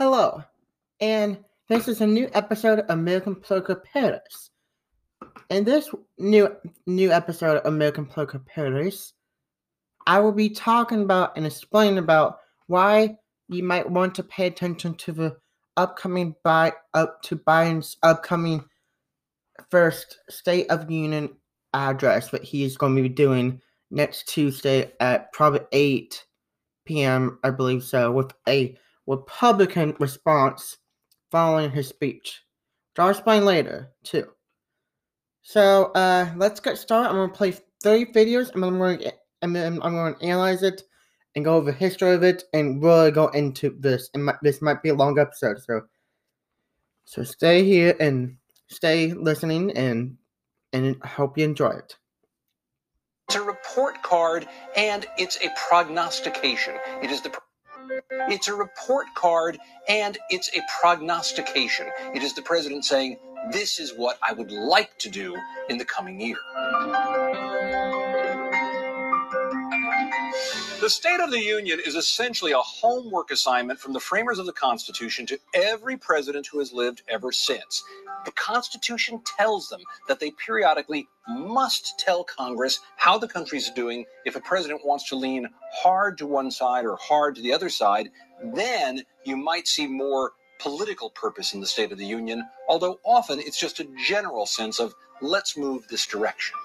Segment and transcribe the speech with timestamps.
[0.00, 0.42] Hello,
[1.00, 1.36] and
[1.68, 4.48] this is a new episode of American Poker Paradise.
[5.50, 9.12] In this new new episode of American Poker Paradise,
[10.06, 13.18] I will be talking about and explaining about why
[13.50, 15.36] you might want to pay attention to the
[15.76, 18.64] upcoming by up to Biden's upcoming
[19.70, 21.28] first State of Union
[21.74, 23.60] address that he is going to be doing
[23.90, 26.24] next Tuesday at probably 8
[26.86, 27.38] p.m.
[27.44, 30.78] I believe so, with a Republican response
[31.30, 32.42] following his speech.
[32.92, 34.28] Which I'll explain later too.
[35.42, 37.08] So uh, let's get started.
[37.08, 40.82] I'm gonna play 30 videos and I'm gonna and then I'm gonna analyze it
[41.34, 44.10] and go over the history of it and really go into this.
[44.14, 45.82] And this might be a long episode, so
[47.04, 48.36] so stay here and
[48.68, 50.16] stay listening and
[50.72, 51.96] and hope you enjoy it.
[53.28, 56.74] It's a report card and it's a prognostication.
[57.02, 57.30] It is the
[58.28, 61.88] it's a report card and it's a prognostication.
[62.14, 63.18] It is the president saying,
[63.52, 65.36] This is what I would like to do
[65.68, 66.38] in the coming year.
[70.80, 74.52] The State of the Union is essentially a homework assignment from the framers of the
[74.54, 77.84] Constitution to every president who has lived ever since.
[78.24, 84.06] The Constitution tells them that they periodically must tell Congress how the country's doing.
[84.24, 87.68] If a president wants to lean hard to one side or hard to the other
[87.68, 88.08] side,
[88.42, 93.38] then you might see more political purpose in the State of the Union, although often
[93.38, 96.56] it's just a general sense of let's move this direction.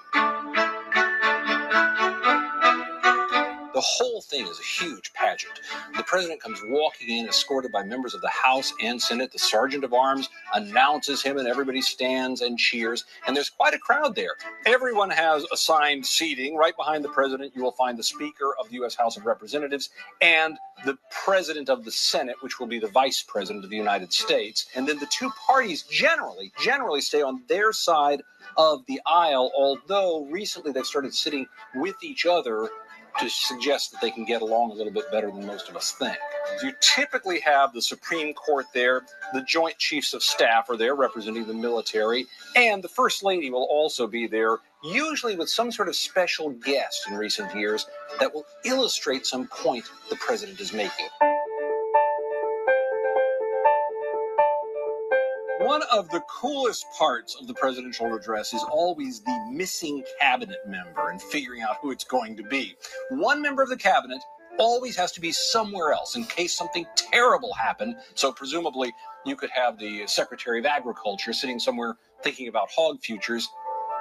[3.76, 5.60] The whole thing is a huge pageant.
[5.98, 9.30] The president comes walking in, escorted by members of the House and Senate.
[9.30, 13.04] The sergeant of arms announces him, and everybody stands and cheers.
[13.26, 14.30] And there's quite a crowd there.
[14.64, 16.56] Everyone has assigned seating.
[16.56, 18.94] Right behind the president, you will find the Speaker of the U.S.
[18.94, 19.90] House of Representatives
[20.22, 24.10] and the President of the Senate, which will be the Vice President of the United
[24.10, 24.68] States.
[24.74, 28.22] And then the two parties generally, generally stay on their side
[28.56, 32.70] of the aisle, although recently they've started sitting with each other
[33.18, 35.92] to suggest that they can get along a little bit better than most of us
[35.92, 36.16] think.
[36.62, 41.46] You typically have the Supreme Court there, the Joint Chiefs of Staff are there representing
[41.46, 45.96] the military, and the First Lady will also be there, usually with some sort of
[45.96, 47.86] special guest in recent years
[48.20, 51.06] that will illustrate some point the president is making.
[55.76, 61.10] One of the coolest parts of the presidential address is always the missing cabinet member
[61.10, 62.74] and figuring out who it's going to be.
[63.10, 64.22] One member of the cabinet
[64.58, 67.96] always has to be somewhere else in case something terrible happened.
[68.14, 68.90] So, presumably,
[69.26, 73.46] you could have the Secretary of Agriculture sitting somewhere thinking about hog futures,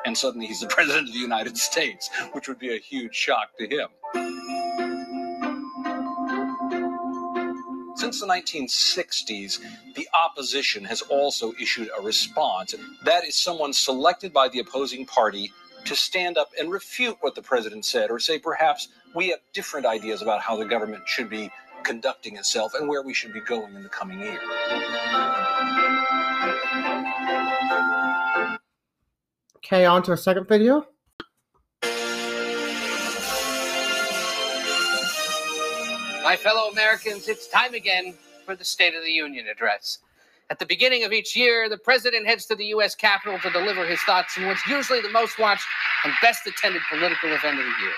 [0.06, 3.50] and suddenly he's the President of the United States, which would be a huge shock
[3.58, 3.90] to him.
[7.96, 9.62] Since the 1960s,
[9.96, 12.76] the opposition has also issued a response.
[13.04, 15.52] That is someone selected by the opposing party
[15.86, 19.86] to stand up and refute what the president said, or say perhaps we have different
[19.86, 21.50] ideas about how the government should be
[21.84, 24.42] conducting itself and where we should be going in the coming year.
[29.58, 30.86] Okay, on to the second video.
[36.26, 38.16] My fellow Americans, it's time again
[38.48, 40.00] for the State of the Union address.
[40.50, 42.96] At the beginning of each year, the president heads to the U.S.
[42.96, 45.68] Capitol to deliver his thoughts in what's usually the most watched
[46.04, 47.94] and best attended political event of the year.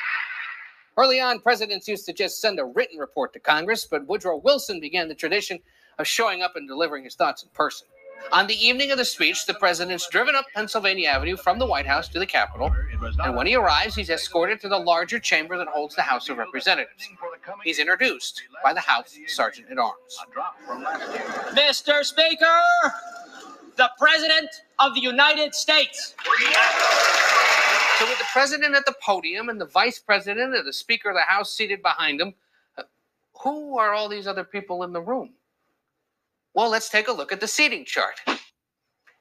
[0.97, 4.81] Early on, presidents used to just send a written report to Congress, but Woodrow Wilson
[4.81, 5.59] began the tradition
[5.97, 7.87] of showing up and delivering his thoughts in person.
[8.31, 11.85] On the evening of the speech, the president's driven up Pennsylvania Avenue from the White
[11.85, 12.71] House to the Capitol,
[13.23, 16.37] and when he arrives, he's escorted to the larger chamber that holds the House of
[16.37, 17.09] Representatives.
[17.63, 20.19] He's introduced by the House Sergeant at Arms.
[21.53, 22.03] Mr.
[22.03, 22.59] Speaker,
[23.75, 24.49] the President
[24.79, 26.15] of the United States.
[27.99, 31.15] So, with the president at the podium and the vice president and the Speaker of
[31.15, 32.35] the House seated behind him,
[32.77, 32.83] uh,
[33.41, 35.31] who are all these other people in the room?
[36.57, 38.19] Well, let's take a look at the seating chart.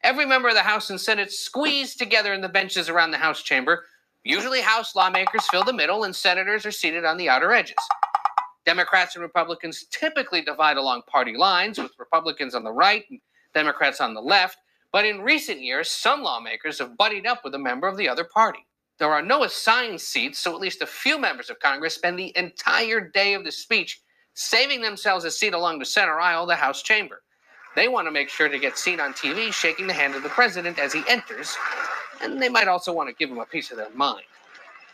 [0.03, 3.43] Every member of the House and Senate squeezed together in the benches around the House
[3.43, 3.85] chamber.
[4.25, 7.77] Usually, House lawmakers fill the middle, and senators are seated on the outer edges.
[8.65, 13.21] Democrats and Republicans typically divide along party lines, with Republicans on the right and
[13.53, 14.57] Democrats on the left.
[14.91, 18.25] But in recent years, some lawmakers have buddied up with a member of the other
[18.25, 18.67] party.
[18.99, 22.35] There are no assigned seats, so at least a few members of Congress spend the
[22.35, 24.01] entire day of the speech
[24.33, 27.23] saving themselves a seat along the center aisle of the House chamber.
[27.77, 30.31] They want to make sure to get seen on TV shaking the hand of the
[30.31, 31.55] president as he enters,
[32.23, 34.25] and they might also want to give him a piece of their mind.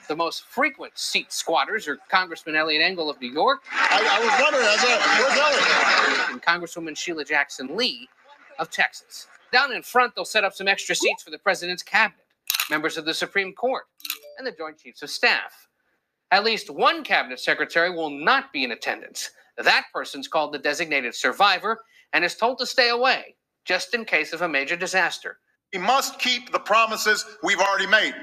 [0.08, 3.60] The most frequent seat squatters are Congressman Eliot Engel of New York.
[3.70, 4.82] I, I was wondering, I was
[5.20, 6.30] where's Eliot?
[6.32, 8.08] And Congresswoman Sheila Jackson Lee
[8.58, 9.28] of Texas.
[9.52, 12.26] Down in front, they'll set up some extra seats for the president's cabinet,
[12.68, 13.84] members of the Supreme Court,
[14.38, 15.68] and the Joint Chiefs of Staff.
[16.32, 19.30] At least one cabinet secretary will not be in attendance.
[19.56, 21.78] That person's called the designated survivor
[22.12, 25.38] and is told to stay away just in case of a major disaster.
[25.72, 28.14] We must keep the promises we've already made.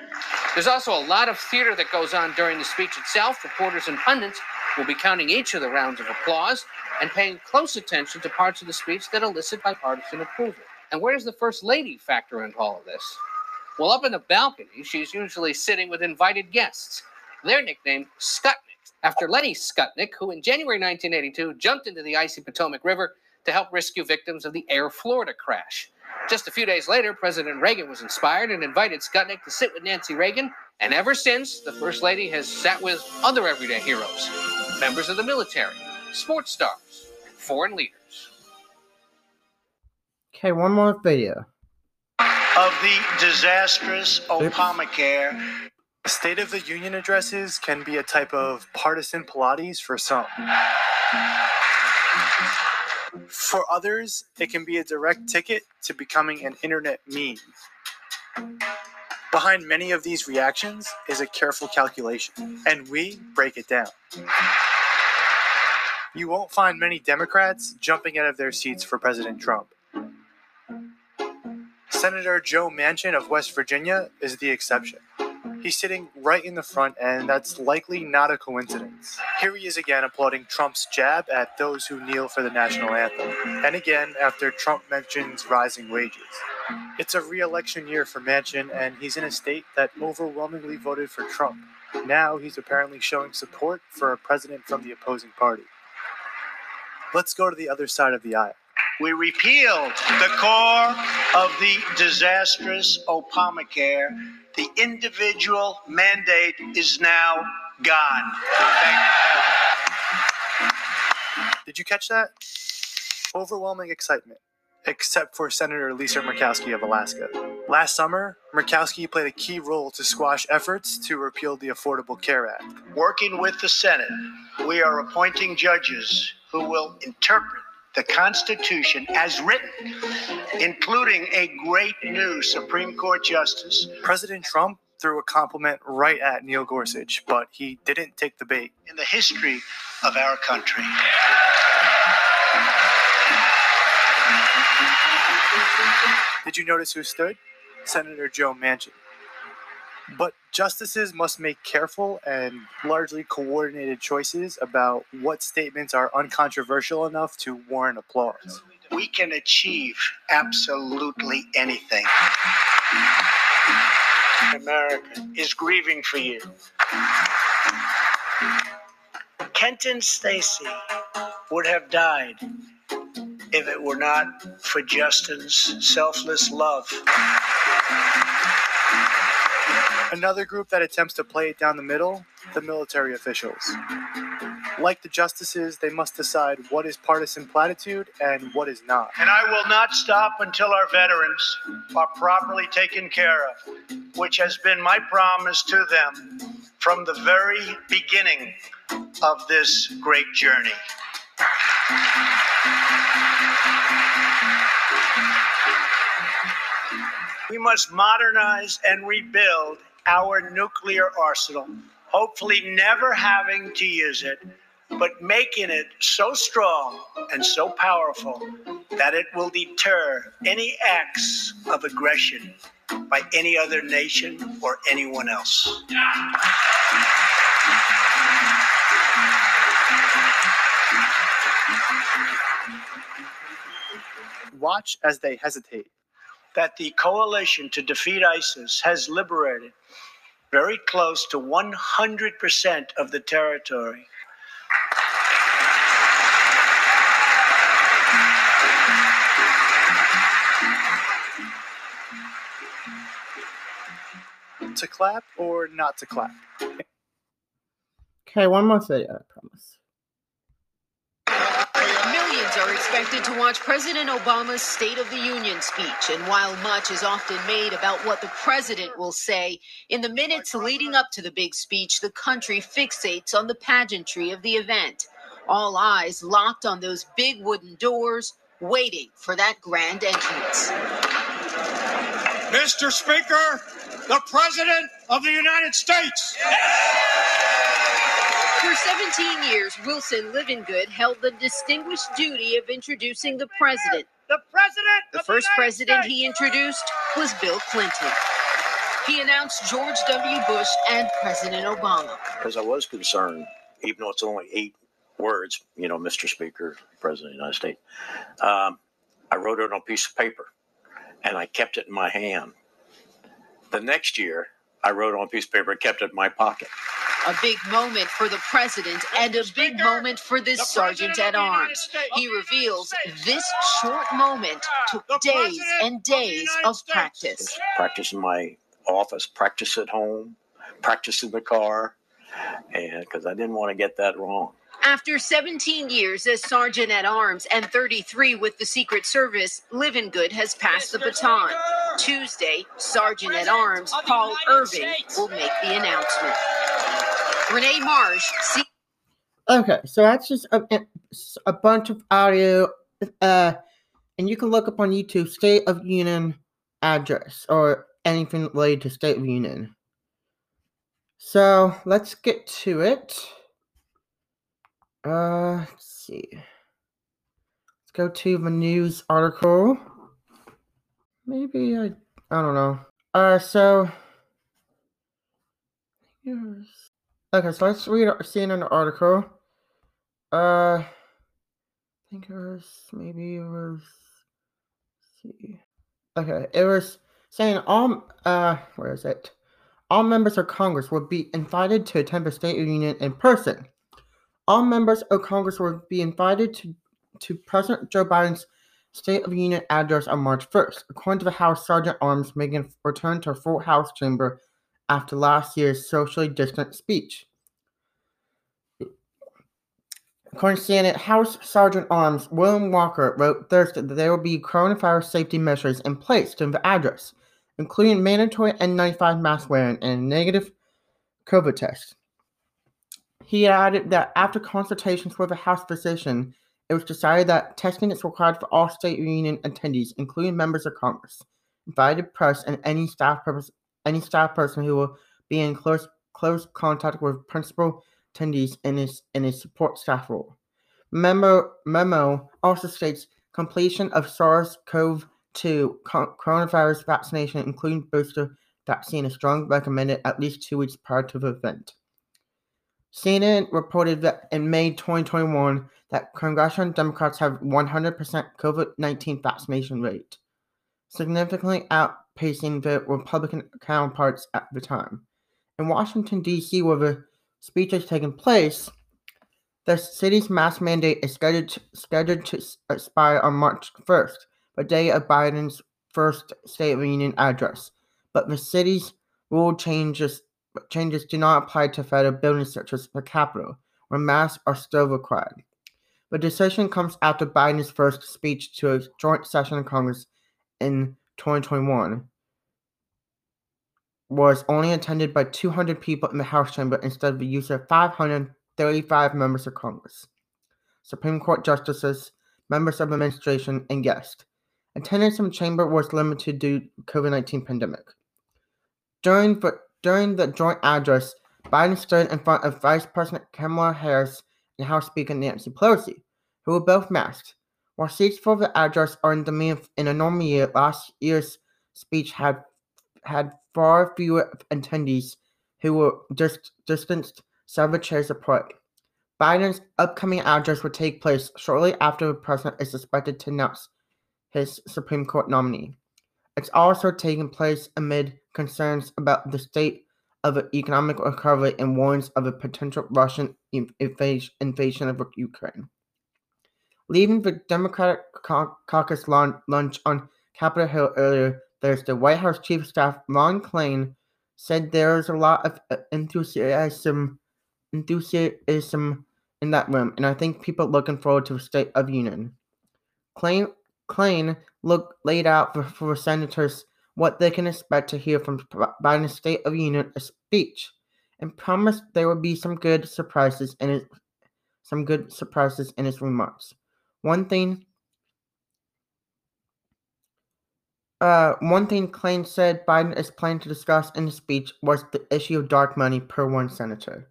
[0.53, 3.43] There's also a lot of theater that goes on during the speech itself.
[3.43, 4.39] Reporters and pundits
[4.77, 6.65] will be counting each of the rounds of applause
[7.01, 10.61] and paying close attention to parts of the speech that elicit bipartisan approval.
[10.91, 13.03] And where does the First Lady factor into all of this?
[13.79, 17.01] Well, up in the balcony, she's usually sitting with invited guests.
[17.43, 22.83] They're nicknamed Skutniks, after Lenny Skutnik, who in January 1982 jumped into the icy Potomac
[22.83, 23.13] River
[23.45, 25.91] to help rescue victims of the Air Florida crash.
[26.29, 29.83] Just a few days later, President Reagan was inspired and invited Skutnik to sit with
[29.83, 34.29] Nancy Reagan, and ever since, the First Lady has sat with other everyday heroes,
[34.79, 35.75] members of the military,
[36.13, 38.29] sports stars, and foreign leaders.
[40.35, 41.45] Okay, one more video.
[42.57, 45.69] Of the disastrous Obamacare.
[46.07, 50.25] State of the Union addresses can be a type of partisan Pilates for some.
[53.27, 57.37] For others, it can be a direct ticket to becoming an internet meme.
[59.31, 63.87] Behind many of these reactions is a careful calculation, and we break it down.
[66.15, 69.67] You won't find many Democrats jumping out of their seats for President Trump.
[71.89, 74.99] Senator Joe Manchin of West Virginia is the exception.
[75.61, 79.19] He's sitting right in the front, and that's likely not a coincidence.
[79.41, 83.33] Here he is again applauding Trump's jab at those who kneel for the national anthem,
[83.65, 86.21] and again after Trump mentions rising wages.
[86.97, 91.09] It's a re election year for Manchin, and he's in a state that overwhelmingly voted
[91.09, 91.57] for Trump.
[92.05, 95.63] Now he's apparently showing support for a president from the opposing party.
[97.13, 98.53] Let's go to the other side of the aisle.
[98.99, 100.93] We repealed the core
[101.33, 104.09] of the disastrous Obamacare.
[104.57, 107.41] The individual mandate is now
[107.81, 108.31] gone.
[111.65, 112.31] Did you catch that?
[113.33, 114.39] Overwhelming excitement,
[114.85, 117.29] except for Senator Lisa Murkowski of Alaska.
[117.69, 122.47] Last summer, Murkowski played a key role to squash efforts to repeal the Affordable Care
[122.49, 122.65] Act.
[122.95, 124.09] Working with the Senate,
[124.67, 127.63] we are appointing judges who will interpret
[127.95, 129.69] the Constitution as written,
[130.59, 133.87] including a great new Supreme Court justice.
[134.03, 138.73] President Trump threw a compliment right at Neil Gorsuch, but he didn't take the bait.
[138.87, 139.59] In the history
[140.03, 140.83] of our country.
[146.45, 147.37] Did you notice who stood?
[147.85, 148.91] Senator Joe Manchin.
[150.17, 157.37] But justices must make careful and largely coordinated choices about what statements are uncontroversial enough
[157.37, 158.61] to warrant applause.
[158.91, 159.95] We can achieve
[160.29, 162.05] absolutely anything.
[164.55, 166.41] America is grieving for you.
[169.53, 170.65] Kenton Stacy
[171.51, 172.35] would have died
[173.51, 175.55] if it were not for Justin's
[175.85, 176.87] selfless love.
[180.11, 183.71] Another group that attempts to play it down the middle the military officials.
[184.79, 189.11] Like the justices, they must decide what is partisan platitude and what is not.
[189.19, 191.57] And I will not stop until our veterans
[191.95, 193.55] are properly taken care of,
[194.15, 196.39] which has been my promise to them
[196.79, 198.53] from the very beginning
[199.21, 200.71] of this great journey.
[207.49, 211.67] We must modernize and rebuild our nuclear arsenal,
[212.07, 214.39] hopefully never having to use it,
[214.97, 216.99] but making it so strong
[217.31, 218.41] and so powerful
[218.97, 222.55] that it will deter any acts of aggression
[223.07, 225.83] by any other nation or anyone else.
[234.59, 235.87] Watch as they hesitate.
[236.59, 239.71] That the coalition to defeat ISIS has liberated
[240.51, 244.05] very close to 100% of the territory.
[254.75, 256.31] To clap or not to clap?
[258.27, 259.78] Okay, one more video, I promise.
[262.31, 266.11] Millions are expected to watch President Obama's State of the Union speech.
[266.11, 269.59] And while much is often made about what the president will say,
[269.89, 274.29] in the minutes leading up to the big speech, the country fixates on the pageantry
[274.29, 275.07] of the event.
[275.47, 280.69] All eyes locked on those big wooden doors, waiting for that grand entrance.
[282.51, 282.91] Mr.
[282.91, 283.59] Speaker,
[284.07, 286.37] the President of the United States.
[288.61, 294.05] For 17 years, Wilson Livingood held the distinguished duty of introducing the president.
[294.27, 295.03] The President.
[295.13, 296.83] The first president he introduced
[297.15, 298.09] was Bill Clinton.
[299.07, 300.39] He announced George W.
[300.47, 302.17] Bush and President Obama.
[302.37, 303.45] Because I was concerned,
[303.83, 304.75] even though it's only eight
[305.17, 306.27] words, you know, Mr.
[306.27, 307.79] Speaker, President of the United States,
[308.41, 308.77] um,
[309.31, 310.47] I wrote it on a piece of paper
[311.23, 312.51] and I kept it in my hand.
[313.71, 314.47] The next year,
[314.83, 316.67] I wrote it on a piece of paper and kept it in my pocket.
[317.29, 321.87] A big moment for the president and a big moment for this sergeant at arms.
[322.15, 322.91] He reveals
[323.23, 323.43] this
[323.79, 327.59] short moment took days and days of practice.
[327.77, 328.57] Practice in my
[328.87, 330.37] office, practice at home,
[330.81, 331.93] practice in the car,
[332.73, 334.53] and because I didn't want to get that wrong.
[334.83, 340.55] After 17 years as Sergeant at Arms and 33 with the Secret Service, Livingood has
[340.55, 341.51] passed the baton.
[341.99, 346.35] Tuesday, Sergeant at Arms Paul Irving will make the announcement.
[347.53, 348.63] Rene Marsh, C-
[349.49, 350.61] Okay, so that's just a,
[351.47, 352.67] a bunch of audio,
[353.21, 353.53] uh,
[354.19, 356.35] and you can look up on YouTube State of Union
[356.83, 359.75] address or anything related to State of Union.
[361.17, 363.19] So let's get to it.
[365.03, 366.29] Uh, let's see.
[366.31, 369.77] Let's go to the news article.
[371.25, 371.91] Maybe I,
[372.29, 372.79] I don't know.
[373.15, 373.89] Uh, so.
[376.23, 376.88] Yes.
[377.31, 379.23] Okay, so let's read CNN article.
[380.31, 380.85] Uh, I
[382.09, 383.81] think it was maybe it was.
[385.21, 385.59] see.
[386.17, 386.97] Okay, it was
[387.29, 389.29] saying all uh, where is it?
[389.91, 393.13] All members of Congress will be invited to attend the State of the Union in
[393.13, 393.67] person.
[394.47, 396.75] All members of Congress will be invited to,
[397.19, 398.47] to President Joe Biden's
[398.93, 402.57] State of the Union address on March 1st, according to the House Sergeant Arms making
[402.57, 404.41] a return to full House chamber
[404.89, 407.27] after last year's socially distant speech.
[410.33, 415.05] According to CNN, House Sergeant Arms William Walker wrote Thursday that there will be coronavirus
[415.05, 417.13] safety measures in place to the address,
[417.57, 420.51] including mandatory N95 mask wearing and negative
[421.25, 421.95] COVID test.
[423.25, 426.33] He added that after consultations with a House physician,
[426.69, 430.75] it was decided that testing is required for all State Union attendees, including members of
[430.75, 431.21] Congress,
[431.67, 433.49] invited press, and any staff purpose,
[433.85, 434.95] any staff person who will
[435.29, 437.83] be in close close contact with principal
[438.13, 440.37] attendees in his in his support staff role.
[440.91, 450.01] Memo memo also states completion of SARS-CoV-2 coronavirus vaccination, including booster vaccine, is strongly recommended
[450.03, 451.75] at least two weeks prior to the event.
[452.93, 460.17] CNN reported that in May 2021 that congressional Democrats have 100% COVID-19 vaccination rate,
[460.89, 461.67] significantly
[462.19, 465.01] outpacing their Republican counterparts at the time.
[465.57, 467.03] In Washington, D.C., where the
[467.39, 468.69] speech has taken place,
[469.65, 474.15] the city's mask mandate is scheduled to, scheduled to expire on March 1st,
[474.57, 475.61] the day of Biden's
[475.93, 477.71] first State of the Union address.
[478.13, 478.93] But the city's
[479.29, 480.21] rule changes
[480.71, 483.57] changes do not apply to federal buildings such as the Capitol,
[483.87, 485.43] where masks are still required.
[486.09, 490.07] The decision comes after Biden's first speech to a joint session of Congress
[490.59, 492.03] in 2021
[494.09, 499.13] was only attended by 200 people in the House chamber instead of the usual 535
[499.13, 500.07] members of Congress,
[500.81, 502.11] Supreme Court justices,
[502.49, 504.25] members of administration, and guests.
[504.75, 507.85] Attendance in the chamber was limited due to COVID-19 pandemic.
[509.03, 514.23] During the during the joint address, Biden stood in front of Vice President Kamala Harris
[514.57, 516.01] and House Speaker Nancy Pelosi,
[516.45, 517.35] who were both masked.
[517.79, 521.37] While seats for the address are in demand in a normal year, last year's
[521.71, 522.43] speech had
[523.05, 525.15] had far fewer attendees
[525.61, 528.53] who were just distanced several chairs apart.
[529.17, 533.69] Biden's upcoming address will take place shortly after the president is expected to announce
[534.31, 535.77] his Supreme Court nominee.
[536.35, 539.85] It's also taking place amid concerns about the state
[540.25, 545.69] of the economic recovery and warns of a potential Russian invasion of Ukraine.
[546.89, 552.97] Leaving the Democratic caucus lunch on Capitol Hill earlier Thursday, White House Chief of Staff
[553.07, 553.93] Ron Klain
[554.37, 557.19] said there is a lot of uh, enthusiasm,
[557.73, 559.05] enthusiasm
[559.41, 562.33] in that room, and I think people are looking forward to the State of Union.
[563.17, 563.47] Klain,
[563.87, 566.65] Klain look, laid out for, for senators
[566.95, 568.39] what they can expect to hear from
[568.83, 570.71] Biden's State of Union speech
[571.19, 573.83] and promised there would be some good surprises in his
[574.63, 576.53] some good surprises in his remarks.
[577.01, 577.65] One thing
[581.01, 585.05] uh, one thing Klain said Biden is planning to discuss in his speech was the
[585.13, 587.09] issue of dark money per one senator.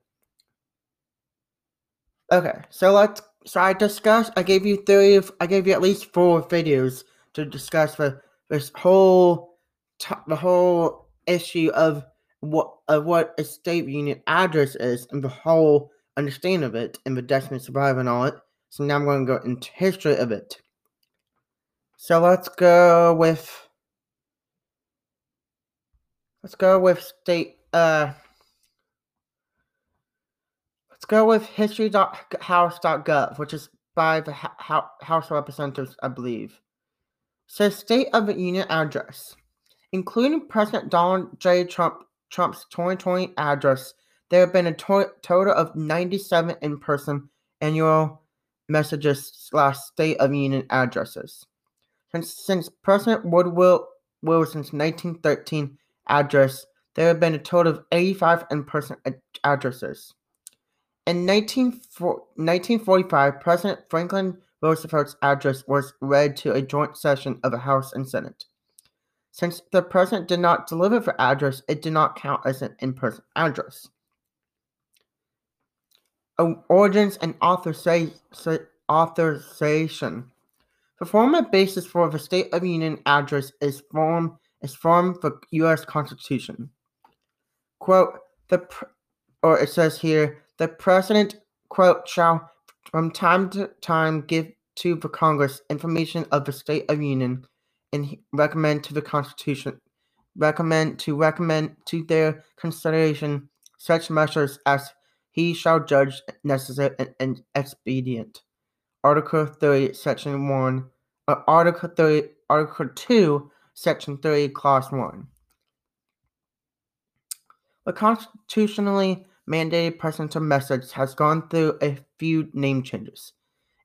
[2.31, 3.23] Okay, so let's.
[3.47, 4.33] So I discussed.
[4.37, 5.15] I gave you three.
[5.15, 9.59] Of, I gave you at least four videos to discuss the this whole
[10.27, 12.05] the whole issue of
[12.41, 17.17] what of what a state union address is and the whole understanding of it and
[17.17, 18.35] the destiny survival and all it.
[18.71, 20.61] So now I'm going to go into history of it.
[21.97, 23.69] So let's go with
[26.43, 28.13] let's go with state uh
[30.91, 36.61] let's go with history.house.gov, which is by the House of Representatives, I believe.
[37.49, 39.35] So State of the Union address,
[39.91, 41.65] including President Donald J.
[41.65, 43.95] Trump Trump's 2020 address.
[44.31, 47.29] There have been a to- total of 97 in-person
[47.61, 48.23] annual
[48.69, 51.47] messages slash State of Union addresses.
[52.13, 53.87] Since, since President Woodrow
[54.23, 60.15] Wilson's 1913 address, there have been a total of 85 in-person ad- addresses.
[61.07, 67.93] In 1945, President Franklin Roosevelt's address was read to a joint session of the House
[67.93, 68.45] and Senate.
[69.31, 73.23] Since the president did not deliver the address, it did not count as an in-person
[73.37, 73.89] address.
[76.39, 78.21] Origins and authorization.
[80.99, 85.85] The formal basis for the State of Union address is form is from the U.S.
[85.85, 86.71] Constitution.
[87.81, 88.19] Quote
[88.49, 88.67] the
[89.43, 91.37] or it says here the president
[91.69, 92.51] quote shall
[92.91, 97.45] from time to time give to the Congress information of the State of Union
[97.93, 99.81] and recommend to the Constitution
[100.39, 104.91] recommend to recommend to their consideration such measures as
[105.39, 108.43] he shall judge necessary and, and expedient.
[109.05, 110.85] Article 30, Section 1,
[111.29, 115.29] uh, Article 30, Article 2, Section 3, Clause 1.
[117.87, 123.33] The constitutionally mandated presidential message has gone through a few name changes.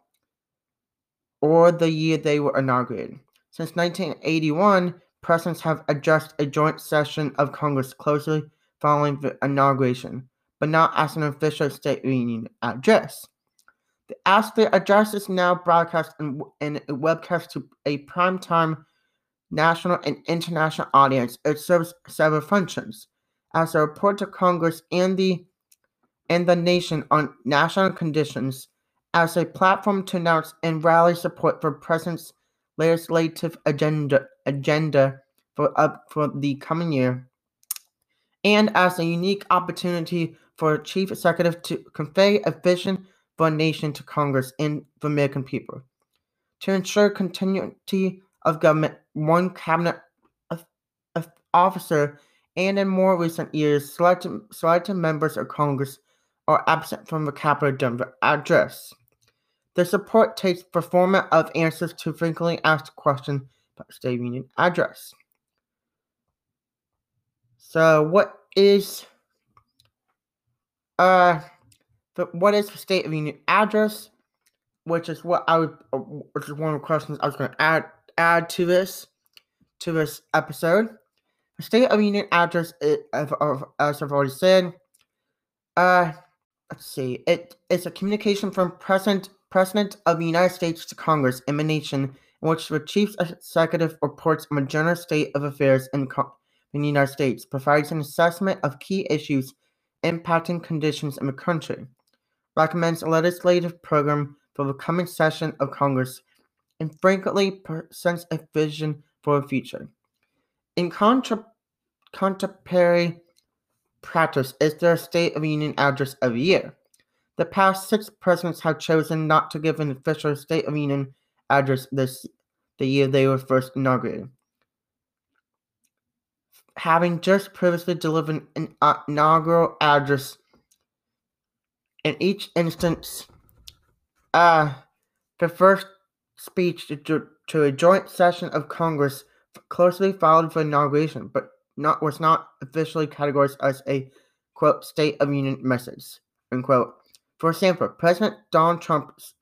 [1.41, 3.19] or the year they were inaugurated.
[3.51, 8.43] Since 1981, presidents have addressed a joint session of Congress closely
[8.79, 10.27] following the inauguration,
[10.59, 13.25] but not as an official State Union address.
[14.07, 18.83] The Ask the Address is now broadcast and webcast to a primetime
[19.51, 21.37] national and international audience.
[21.45, 23.07] It serves several functions
[23.53, 25.45] as a report to Congress and the
[26.31, 28.69] and the nation on national conditions
[29.13, 32.31] as a platform to announce and rally support for President's
[32.77, 35.19] legislative agenda agenda
[35.55, 35.73] for
[36.09, 37.27] for the coming year,
[38.45, 43.05] and as a unique opportunity for chief executive to convey a vision
[43.37, 45.81] for a nation to Congress and the American people.
[46.61, 49.99] To ensure continuity of government, one cabinet
[51.53, 52.21] officer
[52.55, 55.99] and in more recent years, selected, selected members of Congress
[56.51, 58.93] are absent from the Capitol Denver address.
[59.75, 63.41] The support takes the format of answers to frequently asked questions
[63.77, 65.13] about State Union address.
[67.57, 69.05] So, what is
[70.99, 71.39] uh,
[72.15, 74.09] the, what is the State of Union address?
[74.83, 77.51] Which is what I would, uh, which is one of the questions I was going
[77.51, 77.85] to add
[78.17, 79.07] add to this
[79.79, 80.89] to this episode.
[81.57, 83.31] The State of Union address, it, as
[84.01, 84.73] I've already said,
[85.77, 86.11] uh,
[86.71, 91.41] let's see, it is a communication from President President of the United States to Congress
[91.49, 92.03] emanation
[92.41, 96.07] in which the chief executive reports on the general state of affairs in,
[96.73, 99.53] in the United States, provides an assessment of key issues
[100.03, 101.85] impacting conditions in the country,
[102.55, 106.21] recommends a legislative program for the coming session of Congress,
[106.79, 109.89] and frequently presents a vision for the future.
[110.77, 111.45] In contra-
[112.13, 113.19] contemporary
[114.01, 116.75] practice, is there a State of Union address every year?
[117.37, 121.13] The past six presidents have chosen not to give an official State of Union
[121.49, 122.25] address this
[122.77, 124.29] the year they were first inaugurated.
[126.77, 128.75] Having just previously delivered an
[129.07, 130.37] inaugural address
[132.03, 133.27] in each instance,
[134.33, 134.73] uh,
[135.39, 135.85] the first
[136.37, 139.23] speech to, to a joint session of Congress
[139.69, 144.09] closely followed the inauguration, but not was not officially categorized as a
[144.53, 146.19] quote State of Union message
[146.51, 146.95] unquote.
[147.37, 149.33] For example, President Donald Trump's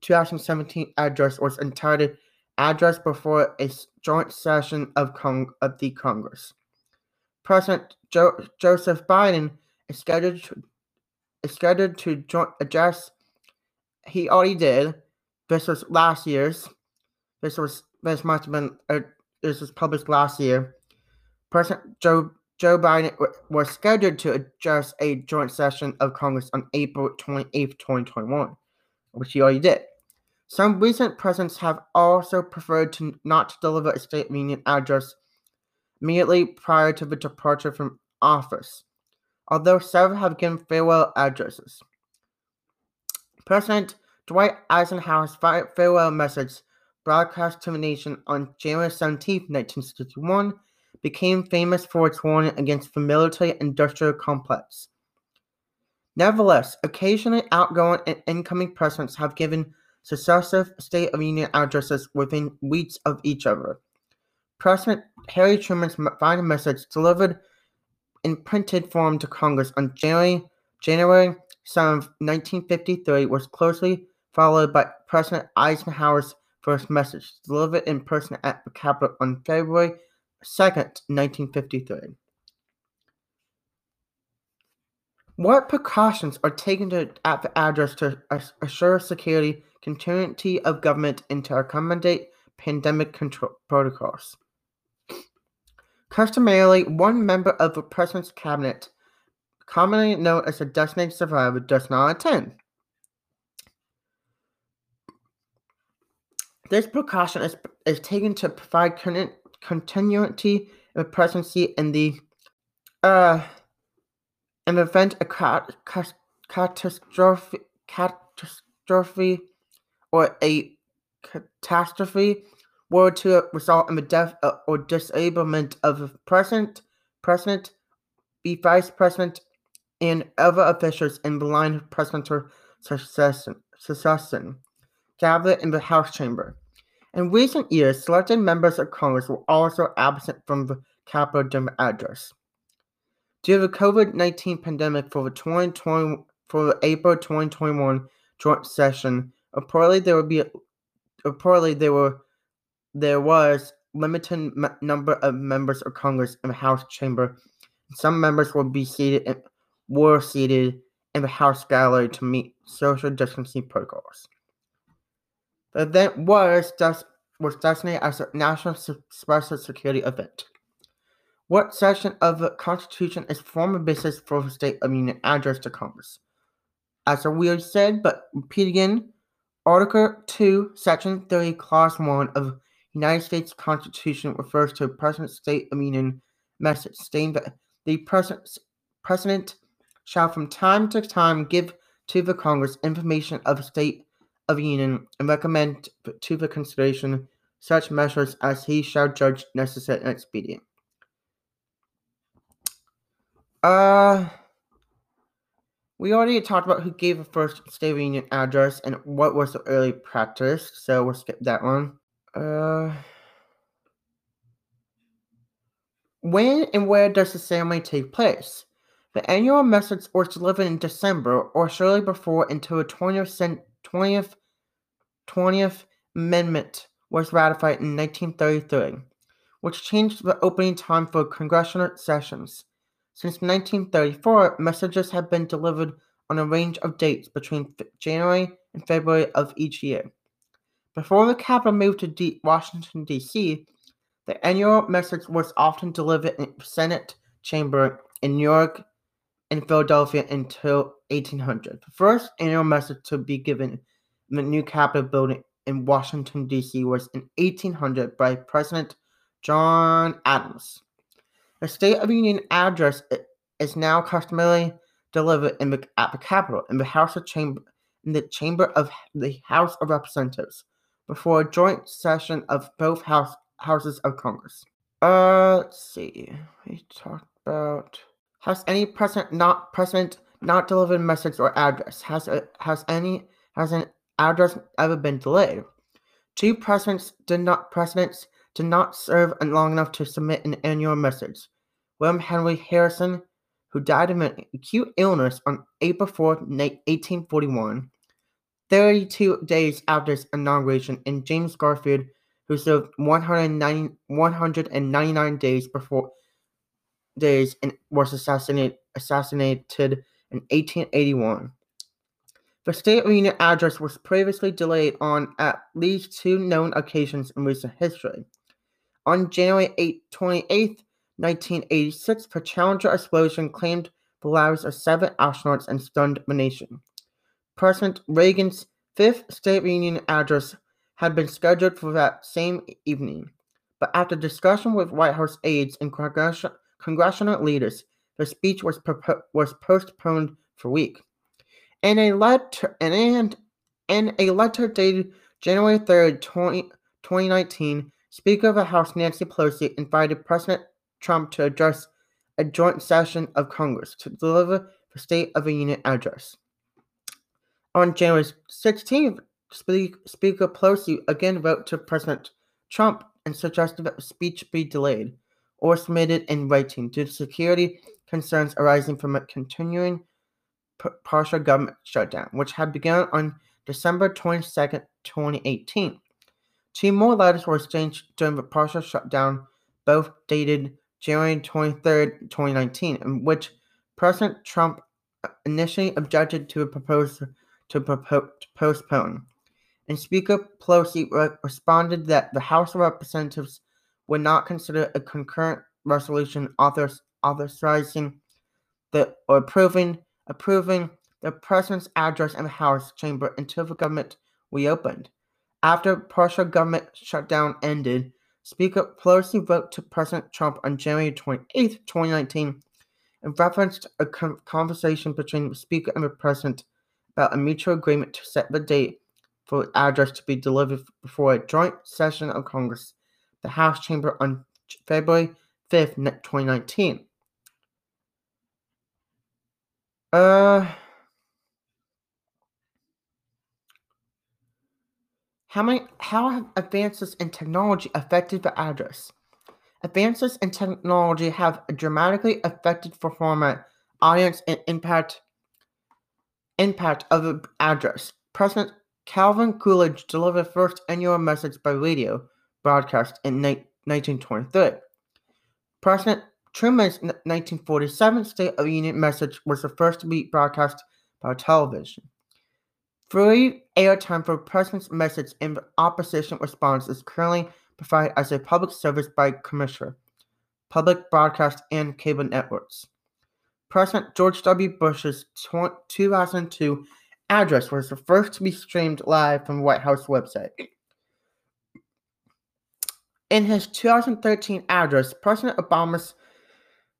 [0.00, 2.16] 2017 address was entitled
[2.58, 6.54] Address Before a Joint Session of, Cong- of the Congress.
[7.44, 9.50] President jo- Joseph Biden
[9.88, 10.62] is scheduled to,
[11.42, 13.10] is scheduled to join, address.
[14.06, 14.94] He already did.
[15.48, 16.68] This was last year's.
[17.42, 19.00] This was this must have been uh,
[19.42, 20.74] this was published last year.
[21.50, 23.14] President Joe Joe Biden
[23.50, 28.56] was scheduled to address a joint session of Congress on April 28, 2021,
[29.12, 29.82] which he already did.
[30.48, 35.14] Some recent presidents have also preferred to not to deliver a State of Union address
[36.00, 38.84] immediately prior to the departure from office,
[39.48, 41.82] although several have given farewell addresses.
[43.44, 46.54] President Dwight Eisenhower's farewell message,
[47.04, 50.54] broadcast to the nation on January 17, 1961,
[51.06, 54.88] became famous for its warning against the military industrial complex.
[56.16, 62.98] Nevertheless, occasionally outgoing and incoming presidents have given successive State of Union addresses within weeks
[63.06, 63.78] of each other.
[64.58, 67.38] President Harry Truman's final message, delivered
[68.24, 70.42] in printed form to Congress on January,
[70.82, 78.64] January 7, 1953, was closely followed by President Eisenhower's first message, delivered in person at
[78.64, 79.92] the Capitol on February
[80.44, 82.16] 2nd, 1953.
[85.36, 88.22] What precautions are taken to, at the address to
[88.62, 94.36] assure security, continuity of government, and to accommodate pandemic control protocols?
[96.08, 98.88] Customarily, one member of the president's cabinet,
[99.66, 102.54] commonly known as a designated survivor, does not attend.
[106.70, 108.96] This precaution is, is taken to provide
[109.66, 112.14] continuity of presidency in the
[113.02, 113.40] uh,
[114.66, 115.76] in the event a cat,
[116.48, 119.40] catastrophe, catastrophe
[120.12, 120.72] or a
[121.22, 122.44] catastrophe
[122.90, 124.34] were to result in the death
[124.66, 126.82] or disablement of the president,
[127.22, 127.72] president,
[128.44, 129.40] the vice president,
[130.00, 132.44] and other officials in the line of presidential
[132.80, 134.56] succession, succession
[135.18, 136.56] gathered in the House chamber.
[137.14, 142.32] In recent years, selected members of Congress were also absent from the Capitol Dinner address.
[143.42, 148.06] Due to the COVID 19 pandemic for the 2020 for the April 2021
[148.38, 150.42] joint session, reportedly there would be
[151.24, 152.18] reportedly there were
[152.94, 157.36] there was limited m- number of members of Congress in the House chamber.
[157.94, 159.42] Some members will be seated in,
[159.88, 160.80] were seated
[161.14, 164.28] in the House gallery to meet social distancing protocols.
[165.76, 167.04] The event was just
[167.38, 168.76] was designated as a national
[169.10, 170.46] special security event.
[171.48, 175.70] What section of the Constitution is former basis for the State of Union address to
[175.70, 176.18] Congress?
[177.06, 179.12] As we have said, but repeat again,
[179.66, 182.58] Article 2, Section 30, Clause 1 of
[182.94, 186.22] United States Constitution refers to President's State of Union
[186.58, 187.52] message, stating that
[187.84, 188.48] the President,
[189.04, 189.56] President
[190.04, 191.74] shall from time to time give
[192.06, 194.05] to the Congress information of State
[194.48, 195.88] of Union and recommend
[196.20, 197.28] to the consideration
[197.60, 200.62] such measures as he shall judge necessary and expedient.
[203.62, 204.26] Uh,
[205.98, 209.52] We already talked about who gave the first State of Union address and what was
[209.54, 211.94] the early practice, so we'll skip that one.
[212.34, 212.92] Uh,
[216.20, 218.66] when and where does the ceremony take place?
[219.14, 223.60] The annual message was delivered in December or shortly before until the 20th,
[223.92, 224.34] 20th,
[225.28, 229.02] 20th Amendment was ratified in 1933,
[229.60, 232.64] which changed the opening time for congressional sessions.
[233.14, 235.92] Since 1934, messages have been delivered
[236.30, 240.10] on a range of dates between January and February of each year.
[240.94, 243.66] Before the capital moved to D- Washington, D.C.,
[244.26, 248.84] the annual message was often delivered in the Senate chamber in New York
[249.50, 251.80] and Philadelphia until 1800.
[251.84, 253.78] The first annual message to be given
[254.30, 256.84] in the new Capitol building in Washington, D.C.
[256.84, 258.96] was in 1800 by President
[259.42, 260.82] John Adams.
[261.60, 263.02] The State of the Union address
[263.58, 264.72] is now customarily
[265.12, 267.62] delivered in the, at the Capitol in the House of Chamber
[268.04, 270.64] in the Chamber of the House of Representatives
[271.08, 274.64] before a joint session of both house, houses of Congress.
[275.02, 276.30] Uh, let's see.
[276.66, 277.98] We talked about
[278.40, 282.02] has any president not president not delivered message or address?
[282.02, 283.24] Has a, has any
[283.56, 283.86] has an
[284.18, 285.64] address ever been delayed?
[286.34, 291.48] Two presidents did not presidents did not serve long enough to submit an annual message.
[291.98, 293.22] William Henry Harrison,
[293.68, 297.90] who died of an acute illness on April 4, 1841,
[298.70, 302.02] 32 days after his inauguration, and James Garfield,
[302.48, 306.10] who served 190, 199 days before
[307.18, 311.52] days and was assassinated, assassinated in 1881.
[312.64, 317.74] The State Union address was previously delayed on at least two known occasions in recent
[317.78, 318.24] history.
[319.06, 320.82] On January 8, 28,
[321.18, 326.80] 1986, the Challenger explosion claimed the lives of seven astronauts and stunned the nation.
[327.56, 330.56] President Reagan's fifth State of Union address
[330.96, 333.30] had been scheduled for that same evening,
[333.78, 337.84] but after discussion with White House aides and congressional leaders,
[338.18, 338.80] the speech was,
[339.32, 341.02] was postponed for a week.
[341.82, 343.36] In a letter, and
[343.88, 346.62] in a letter dated January 3, 20,
[347.02, 350.62] 2019, Speaker of the House Nancy Pelosi invited President
[351.00, 351.86] Trump to address
[352.38, 356.36] a joint session of Congress to deliver the State of the Union address.
[357.74, 359.18] On January 16th,
[359.52, 362.30] Speaker Pelosi again wrote to President
[362.70, 365.14] Trump and suggested that the speech be delayed
[365.58, 370.02] or submitted in writing due to security concerns arising from a continuing
[371.04, 376.00] partial government shutdown, which had begun on December 22, 2018.
[376.74, 379.46] Two more letters were exchanged during the partial shutdown,
[379.84, 383.50] both dated January 23, 2019, in which
[383.96, 384.80] President Trump
[385.24, 387.28] uh, initially objected to a proposal
[387.68, 389.22] to, to postpone.
[389.88, 393.60] And Speaker Pelosi re- responded that the House of Representatives
[394.08, 396.90] would not consider a concurrent resolution author-
[397.22, 398.20] authorizing
[398.92, 400.90] the or approving approving
[401.22, 404.16] the president's address in the House chamber until the government
[404.52, 405.10] reopened.
[405.62, 412.62] After partial government shutdown ended, Speaker Pelosi wrote to President Trump on January 28, 2019,
[413.22, 416.64] and referenced a conversation between the Speaker and the President
[417.10, 419.00] about a mutual agreement to set the date
[419.46, 422.94] for the address to be delivered before a joint session of Congress,
[423.42, 424.44] the House chamber, on
[424.86, 425.30] February
[425.70, 427.00] 5th, 2019.
[430.12, 430.66] Uh.
[435.48, 439.10] How many how have advances in technology affected the address?
[439.82, 443.64] Advances in technology have dramatically affected the format,
[444.02, 445.22] audience, and impact
[446.58, 448.12] impact of the address.
[448.34, 448.72] President
[449.06, 452.22] Calvin Coolidge delivered the first annual message by radio
[452.62, 454.72] broadcast in 1923.
[455.86, 460.82] President Truman's 1947 State of the Union message was the first to be broadcast
[461.22, 462.02] by television.
[463.08, 469.06] Free airtime for President's message in opposition response is currently provided as a public service
[469.16, 469.96] by Commissioner,
[470.70, 472.88] Public Broadcast and Cable Networks.
[473.68, 474.76] President George W.
[474.80, 475.26] Bush's
[475.86, 476.84] 2002
[477.30, 480.50] address was the first to be streamed live from the White House website.
[483.30, 486.14] In his 2013 address, President Obama's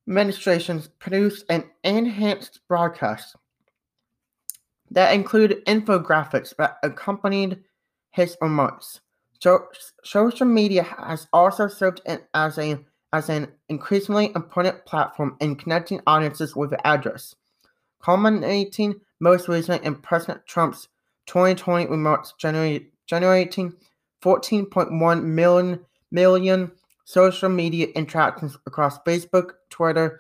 [0.09, 3.37] administration produced an enhanced broadcast
[4.91, 7.63] that included infographics that accompanied
[8.11, 9.01] his remarks.
[9.41, 9.69] So,
[10.03, 12.01] social media has also served
[12.35, 12.79] as a
[13.13, 17.35] as an increasingly important platform in connecting audiences with the address,
[18.03, 20.89] culminating most recently in President Trump's
[21.27, 23.73] 2020 remarks generating, generating
[24.23, 25.81] 14.1 million,
[26.17, 26.73] million
[27.05, 30.19] social media interactions across Facebook, Twitter,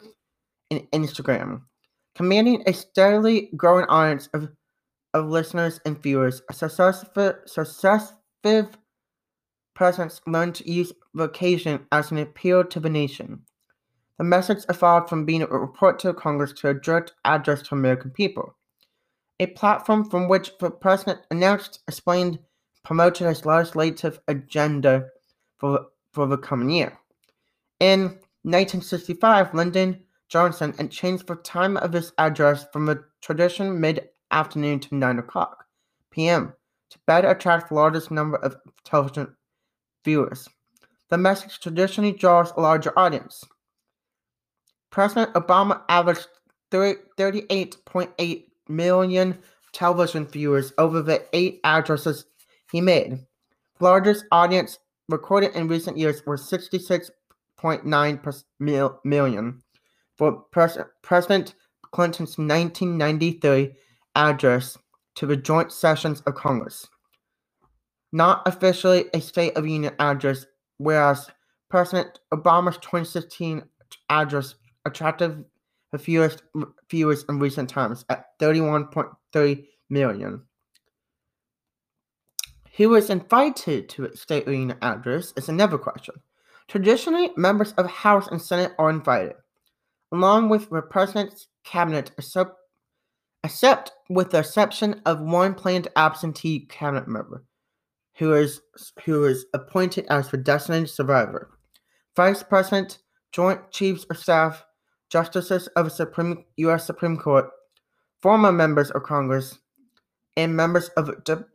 [0.70, 1.62] and Instagram,
[2.14, 4.50] commanding a steadily growing audience of,
[5.14, 6.42] of listeners and viewers.
[6.50, 7.08] A successive,
[7.46, 8.78] successive
[9.74, 13.40] presidents learned to use vocation as an appeal to the nation.
[14.18, 18.10] The message evolved from being a report to Congress to a direct address to American
[18.10, 18.56] people.
[19.40, 22.38] A platform from which the president announced, explained,
[22.84, 25.06] promoted his legislative agenda
[25.58, 26.98] for, for the coming year.
[27.80, 28.02] In
[28.42, 34.80] 1965, Lyndon Johnson and changed the time of his address from the traditional mid afternoon
[34.80, 35.64] to 9 o'clock
[36.10, 36.52] p.m.
[36.90, 39.36] to better attract the largest number of television
[40.04, 40.48] viewers.
[41.10, 43.44] The message traditionally draws a larger audience.
[44.90, 46.26] President Obama averaged
[46.72, 49.38] 38.8 million
[49.72, 52.24] television viewers over the eight addresses
[52.72, 53.18] he made.
[53.78, 54.78] Largest audience
[55.08, 58.44] recorded in recent years were 66.9
[59.04, 59.62] million
[60.16, 61.54] for Pres- President
[61.92, 63.74] Clinton's 1993
[64.14, 64.78] address
[65.14, 66.88] to the joint sessions of Congress.
[68.12, 70.46] Not officially a State of Union address,
[70.78, 71.30] whereas
[71.68, 73.62] President Obama's 2016
[74.10, 74.54] address
[74.84, 75.44] attracted
[75.92, 76.42] the fewest
[76.90, 80.42] viewers in recent times at 31.3 million.
[82.76, 86.16] Who was invited to the State Union address is another question.
[86.68, 89.34] Traditionally, members of House and Senate are invited
[90.12, 97.44] along with the president's cabinet, except with the exception of one planned absentee cabinet member,
[98.16, 98.60] who is
[99.04, 101.58] who is appointed as the designated survivor.
[102.14, 102.98] Vice President,
[103.32, 104.64] Joint Chiefs of Staff,
[105.10, 106.86] Justices of the Supreme U.S.
[106.86, 107.48] Supreme Court,
[108.20, 109.58] former members of Congress,
[110.36, 111.48] and members of dip,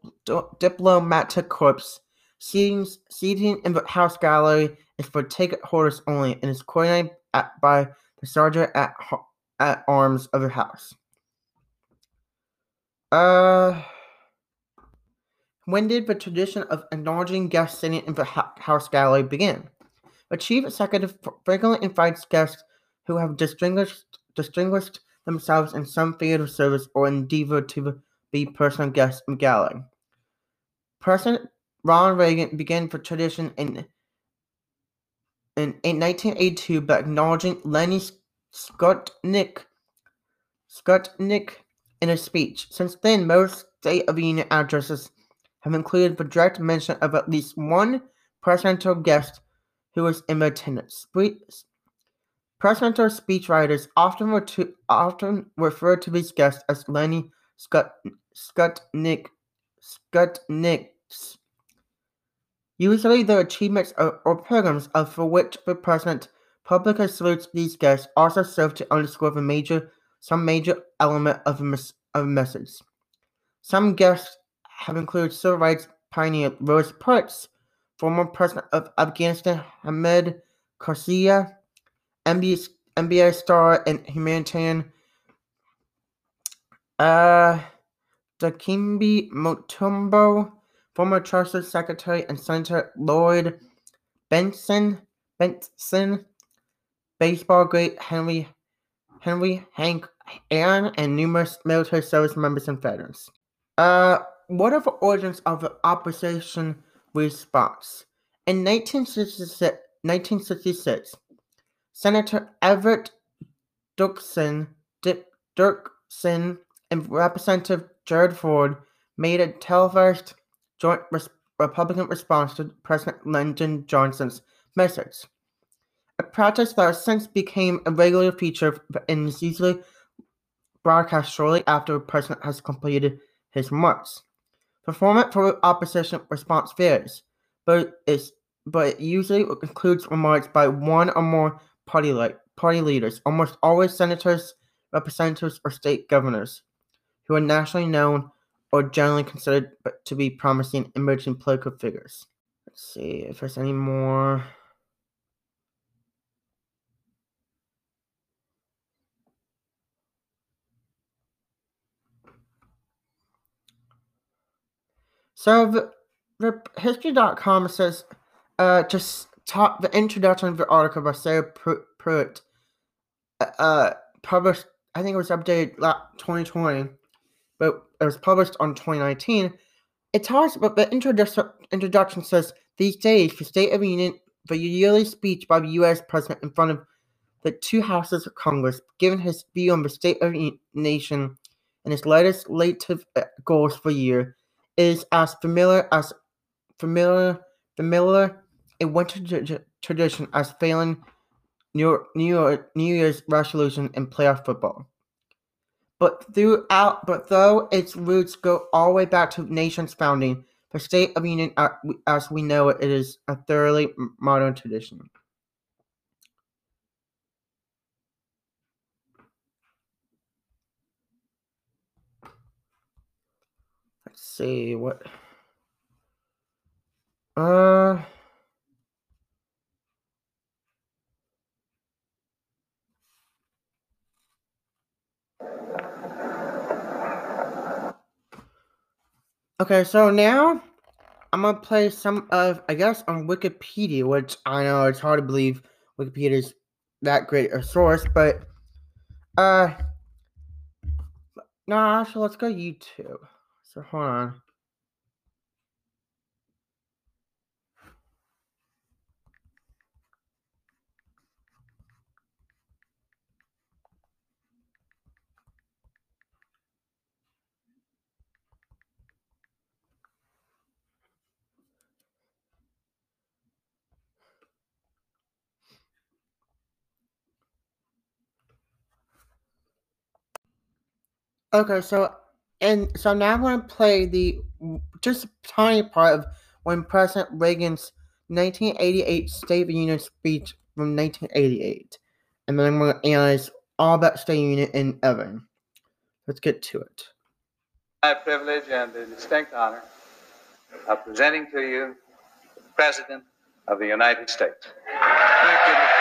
[0.59, 1.99] diplomatic corps.
[2.39, 7.59] Seating, seating in the House gallery is for ticket holders only and is coordinated at,
[7.61, 7.87] by
[8.19, 8.95] the sergeant at,
[9.59, 10.95] at arms of the house.
[13.11, 13.83] Uh,
[15.65, 19.69] when did the tradition of acknowledging guests sitting in the house gallery begin?
[20.29, 22.63] The chief executive frequently invites guests
[23.05, 24.05] who have distinguished
[24.35, 28.01] distinguished themselves in some field of service or endeavor to
[28.31, 28.89] be personal
[29.27, 29.85] in the.
[30.99, 31.49] President
[31.83, 33.85] Ronald Reagan began the tradition in
[35.57, 38.01] in, in 1982 by acknowledging Lenny
[38.53, 39.65] Skutnik,
[40.69, 41.51] Skutnik
[42.01, 42.71] in a speech.
[42.71, 45.11] Since then, most State of the Union addresses
[45.61, 48.01] have included the direct mention of at least one
[48.41, 49.41] presidential guest
[49.95, 51.07] who was in attendance.
[52.59, 57.89] Presidential speechwriters often, to, often refer to these guests as Lenny Skut,
[58.35, 59.27] Skutnik,
[59.81, 61.37] Skutniks
[62.77, 66.29] Usually the achievements or, or programs for which the president
[66.63, 71.63] publicly salutes these guests also serve to underscore the major some major element of a,
[71.63, 72.71] mes- of a message.
[73.61, 77.49] Some guests have included civil rights pioneer Rosa Parks,
[77.97, 80.41] former president of Afghanistan Hamid
[80.79, 81.53] Karzai,
[82.25, 84.91] NBA, NBA star and humanitarian
[86.99, 87.59] uh,
[88.41, 90.51] Dikembe Mutombo,
[90.95, 93.59] former Treasury Secretary and Senator Lloyd
[94.31, 95.01] Bentsen,
[95.39, 96.25] Bentsen,
[97.19, 98.47] baseball great Henry
[99.19, 100.07] Henry Hank
[100.49, 103.29] Aaron, and numerous military service members and veterans.
[103.77, 106.81] Uh, what are the origins of the opposition
[107.13, 108.05] response?
[108.47, 111.15] In 1966, 1966
[111.93, 113.11] Senator Everett
[113.97, 114.67] Dirksen,
[115.55, 116.57] Dirksen
[116.89, 118.77] and Representative Gerald Ford
[119.17, 120.33] made a televised
[120.79, 121.29] joint res-
[121.59, 124.41] Republican response to President Lyndon Johnson's
[124.75, 125.25] message.
[126.19, 129.79] A practice that has since became a regular feature and is usually
[130.83, 133.19] broadcast shortly after the president has completed
[133.51, 134.23] his remarks.
[134.91, 137.23] Format for opposition response varies,
[137.65, 138.03] but
[138.65, 142.13] but it usually includes remarks by one or more party
[142.57, 144.53] party leaders, almost always senators,
[144.91, 146.63] representatives, or state governors,
[147.31, 148.29] who are nationally known
[148.73, 149.71] or generally considered
[150.03, 152.25] to be promising emerging political figures.
[152.67, 154.43] Let's see if there's any more.
[165.35, 165.91] So the,
[166.39, 168.03] the history.com says
[168.59, 171.49] uh, just talk the introduction of the article by Sarah
[171.97, 172.41] Pruitt
[173.39, 175.75] uh, uh, published I think it was updated
[176.17, 176.89] 2020,
[177.61, 179.53] but it was published on 2019.
[180.13, 181.43] It talks about the introduction.
[181.71, 184.15] Introduction says these days, the State of the Union,
[184.47, 186.01] the yearly speech by the U.S.
[186.09, 186.81] President in front of
[187.43, 191.37] the two houses of Congress, giving his view on the state of the nation
[191.85, 194.35] and his legislative uh, goals for the year,
[194.75, 196.11] is as familiar as
[196.79, 197.39] familiar
[197.77, 198.43] familiar
[198.79, 199.19] a winter
[199.83, 200.97] tradition as failing
[201.75, 204.87] New, New, York, New Year's resolution in playoff football.
[206.01, 210.79] But throughout, but though its roots go all the way back to nation's founding, the
[210.81, 211.69] State of Union, uh,
[212.07, 213.89] as we know it, it is a thoroughly
[214.19, 215.09] modern tradition.
[224.07, 225.03] Let's see what.
[227.37, 227.99] Uh.
[239.61, 240.59] Okay, so now
[241.31, 245.23] I'm gonna play some of, I guess, on Wikipedia, which I know it's hard to
[245.23, 245.61] believe
[245.99, 246.55] Wikipedia is
[247.03, 248.41] that great a source, but
[249.37, 249.69] uh,
[251.67, 253.19] no, actually, let's go YouTube.
[253.61, 254.41] So hold on.
[281.53, 282.13] Okay, so
[282.61, 284.39] and so now I'm going to play the
[285.01, 286.25] just a tiny part of
[286.63, 287.91] when President Reagan's
[288.27, 291.97] 1988 State of the Union speech from 1988,
[292.47, 295.45] and then I'm going to analyze all about State of the Union in Evan.
[296.27, 297.03] Let's get to it.
[298.03, 299.83] My privilege and the distinct honor
[300.87, 301.95] of presenting to you
[302.55, 303.23] the President
[303.67, 304.67] of the United States.
[304.87, 306.00] Thank you,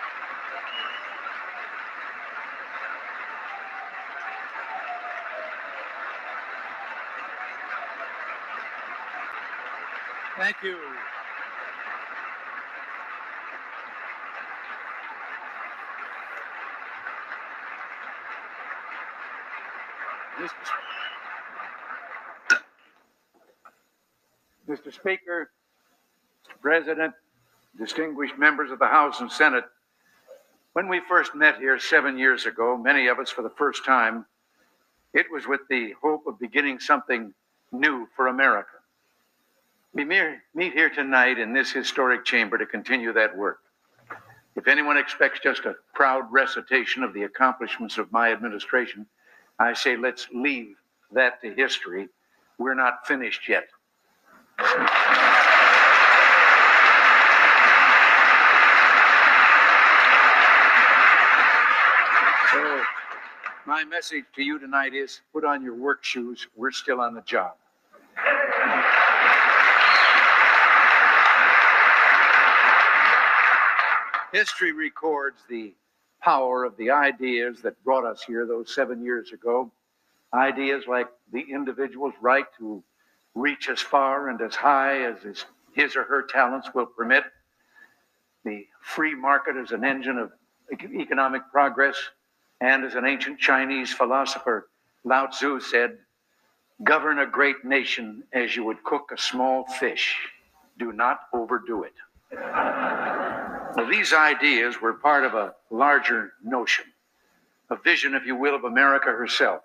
[10.41, 10.75] Thank you.
[24.67, 24.91] Mr.
[24.91, 25.51] Speaker,
[26.59, 27.13] President,
[27.77, 29.65] distinguished members of the House and Senate,
[30.73, 34.25] when we first met here seven years ago, many of us for the first time,
[35.13, 37.31] it was with the hope of beginning something
[37.71, 38.80] new for America.
[39.93, 43.59] We meet here tonight in this historic chamber to continue that work.
[44.55, 49.05] If anyone expects just a proud recitation of the accomplishments of my administration,
[49.59, 50.75] I say let's leave
[51.11, 52.07] that to history.
[52.57, 53.67] We're not finished yet.
[62.51, 62.83] So,
[63.65, 66.47] my message to you tonight is put on your work shoes.
[66.55, 67.55] We're still on the job.
[74.31, 75.73] History records the
[76.21, 79.71] power of the ideas that brought us here those seven years ago.
[80.33, 82.81] Ideas like the individual's right to
[83.35, 87.25] reach as far and as high as his, his or her talents will permit,
[88.45, 90.31] the free market as an engine of
[90.71, 91.97] economic progress,
[92.61, 94.69] and as an ancient Chinese philosopher,
[95.03, 95.97] Lao Tzu said,
[96.83, 100.15] govern a great nation as you would cook a small fish.
[100.79, 101.93] Do not overdo it.
[103.75, 106.85] Well, these ideas were part of a larger notion,
[107.69, 109.61] a vision, if you will, of America herself.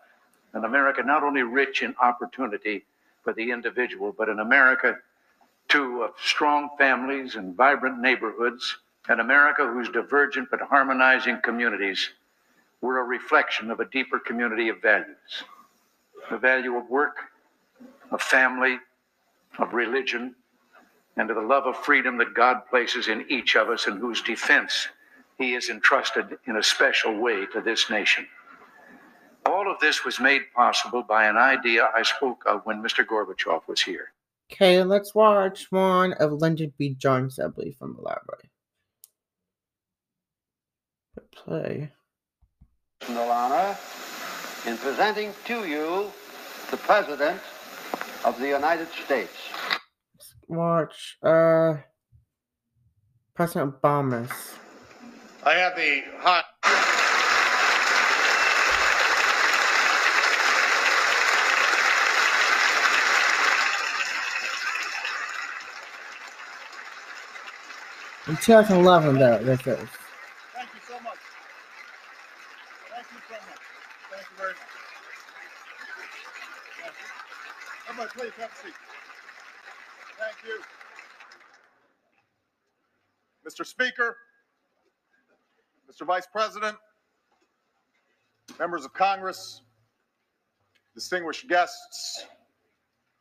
[0.53, 2.85] An America not only rich in opportunity
[3.25, 4.97] for the individual, but an America,
[5.69, 8.77] too, of strong families and vibrant neighborhoods,
[9.09, 12.11] an America whose divergent but harmonizing communities
[12.81, 15.45] were a reflection of a deeper community of values
[16.31, 17.19] the value of work,
[18.11, 18.79] of family,
[19.59, 20.35] of religion,
[21.17, 24.23] and to the love of freedom that God places in each of us and whose
[24.23, 24.89] defense
[25.39, 28.27] he has entrusted in a special way to this nation.
[29.45, 33.05] All of this was made possible by an idea I spoke of when Mr.
[33.05, 34.13] Gorbachev was here.
[34.53, 36.95] Okay, let's watch one of Lyndon B.
[36.95, 38.51] Jones, I believe, from the library.
[41.35, 41.93] Play.
[43.01, 43.77] Personal honor
[44.67, 46.11] in presenting to you
[46.71, 47.41] the President
[48.25, 49.33] of the United States.
[50.49, 51.75] Watch uh
[53.35, 54.55] President Obama's.
[55.45, 56.45] I have the hot.
[68.29, 69.67] In 2011, though, this is.
[69.67, 69.79] Thank
[70.75, 71.19] you so much.
[72.91, 73.61] Thank you so much.
[74.11, 74.73] Thank you very much.
[76.83, 77.91] Thank you.
[77.91, 78.75] Everybody, please have a seat.
[80.19, 80.61] Thank you.
[83.49, 83.66] Mr.
[83.79, 84.17] Speaker,
[85.87, 86.07] Mr.
[86.07, 86.79] Vice President,
[88.59, 89.61] members of Congress,
[90.95, 92.25] distinguished guests,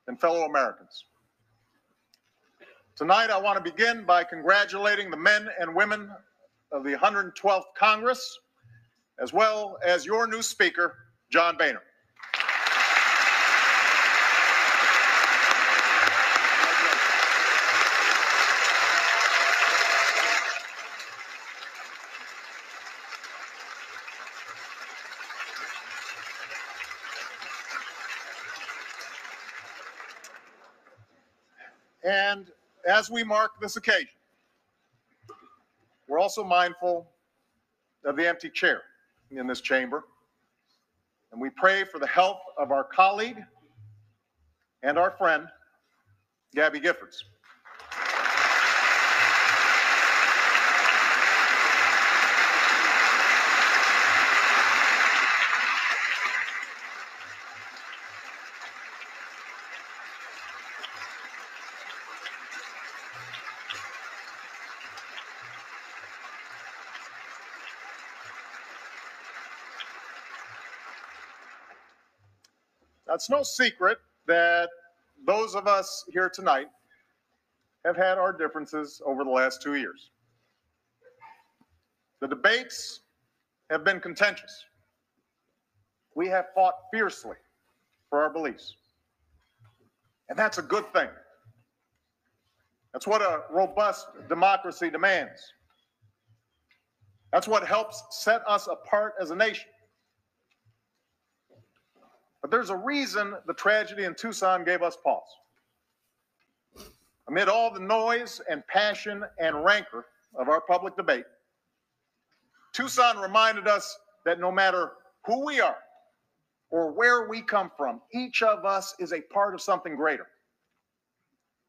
[0.07, 1.03] and fellow Americans.
[2.95, 6.09] Tonight, I want to begin by congratulating the men and women
[6.71, 8.39] of the 112th Congress,
[9.19, 10.95] as well as your new Speaker,
[11.29, 11.81] John Boehner.
[32.05, 32.51] And
[32.95, 34.07] as we mark this occasion,
[36.07, 37.05] we're also mindful
[38.05, 38.83] of the empty chair
[39.31, 40.05] in this chamber.
[41.33, 43.43] And we pray for the health of our colleague
[44.81, 45.47] and our friend,
[46.55, 47.23] Gabby Giffords.
[73.15, 73.97] It's no secret
[74.27, 74.69] that
[75.25, 76.67] those of us here tonight
[77.85, 80.11] have had our differences over the last two years.
[82.19, 83.01] The debates
[83.69, 84.65] have been contentious.
[86.13, 87.37] We have fought fiercely
[88.09, 88.75] for our beliefs.
[90.29, 91.09] And that's a good thing.
[92.93, 95.41] That's what a robust democracy demands.
[97.31, 99.67] That's what helps set us apart as a nation.
[102.45, 105.23] But there's a reason the tragedy in Tucson gave us pause.
[107.27, 110.05] Amid all the noise and passion and rancor
[110.37, 111.25] of our public debate,
[112.71, 114.91] Tucson reminded us that no matter
[115.25, 115.77] who we are
[116.69, 120.27] or where we come from, each of us is a part of something greater,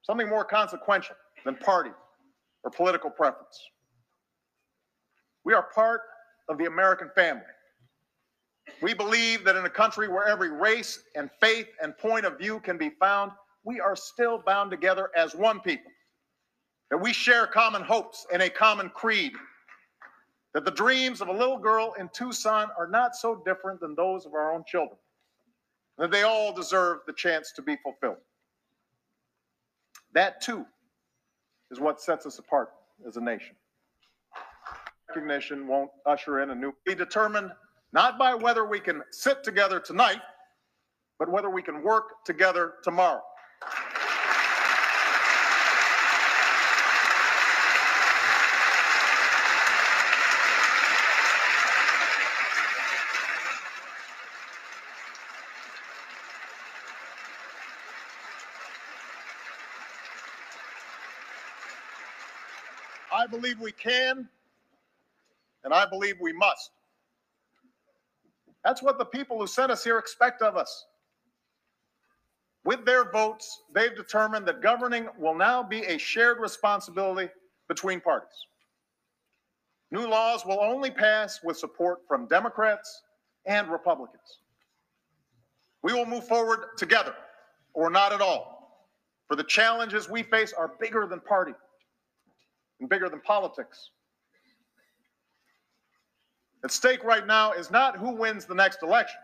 [0.03, 1.17] something more consequential
[1.47, 1.93] than party
[2.65, 3.59] or political preference.
[5.43, 6.03] We are part
[6.51, 7.45] of the American family.
[8.83, 12.61] We believe that in a country where every race and faith and point of view
[12.61, 13.33] can be found,
[13.65, 15.91] we are still bound together as one people.
[16.91, 19.33] That we share common hopes and a common creed.
[20.55, 24.27] That the dreams of a little girl in Tucson are not so different than those
[24.27, 24.99] of our own children.
[25.99, 28.19] That they all deserve the chance to be fulfilled.
[30.13, 30.65] That too
[31.71, 32.71] is what sets us apart
[33.07, 33.57] as a nation.
[35.09, 37.51] Recognition won't usher in a new, be determined
[37.93, 40.21] not by whether we can sit together tonight,
[41.19, 43.23] but whether we can work together tomorrow.
[63.13, 64.29] I believe we can,
[65.65, 66.71] and I believe we must.
[68.67, 70.87] That's what the people who sent us here expect of us.
[72.65, 77.31] With their votes, they've determined that governing will now be a shared responsibility
[77.69, 78.47] between parties.
[79.93, 83.03] New laws will only pass with support from Democrats
[83.47, 84.41] and Republicans.
[85.85, 87.15] We will move forward together
[87.73, 88.89] or not at all.
[89.29, 91.53] For the challenges we face are bigger than party
[92.81, 93.91] and bigger than politics.
[96.67, 99.21] At stake right now is not who wins the next election.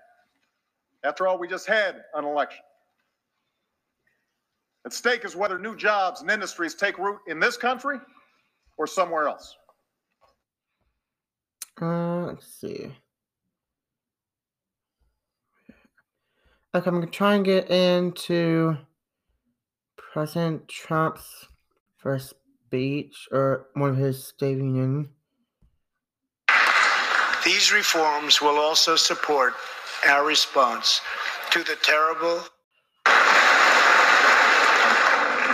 [1.03, 2.62] After all, we just had an election.
[4.86, 7.99] At stake is whether new jobs and industries take root in this country
[8.76, 9.57] or somewhere else.
[11.80, 12.95] Uh, let's see.
[16.72, 18.76] like I'm gonna try and get into
[19.97, 21.49] President Trump's
[21.97, 22.34] first
[22.68, 25.09] speech or one of his State Union.
[27.45, 29.55] These reforms will also support
[30.09, 31.01] our response
[31.51, 32.40] to the terrible.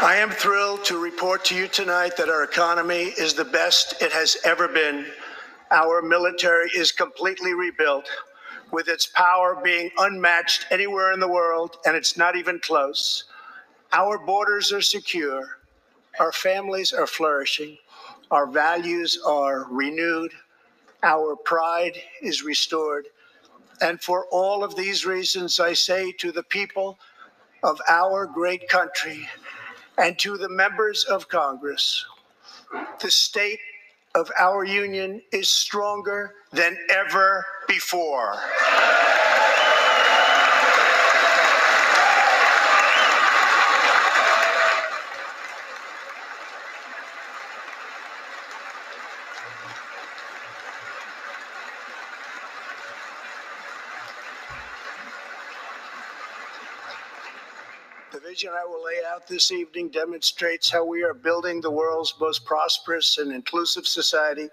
[0.01, 4.13] I am thrilled to report to you tonight that our economy is the best it
[4.13, 5.07] has ever been.
[5.71, 8.07] Our military is completely rebuilt,
[8.71, 13.25] with its power being unmatched anywhere in the world, and it's not even close.
[13.93, 15.59] Our borders are secure,
[16.21, 17.79] our families are flourishing,
[18.31, 20.33] our values are renewed,
[21.03, 23.07] our pride is restored.
[23.81, 26.99] And for all of these reasons, I say to the people
[27.63, 29.29] of our great country
[29.99, 32.05] and to the members of Congress,
[33.01, 33.61] the state
[34.15, 38.35] of our union is stronger than ever before.
[58.11, 62.15] The vision I will lay out this evening demonstrates how we are building the world's
[62.21, 64.49] most prosperous and inclusive society,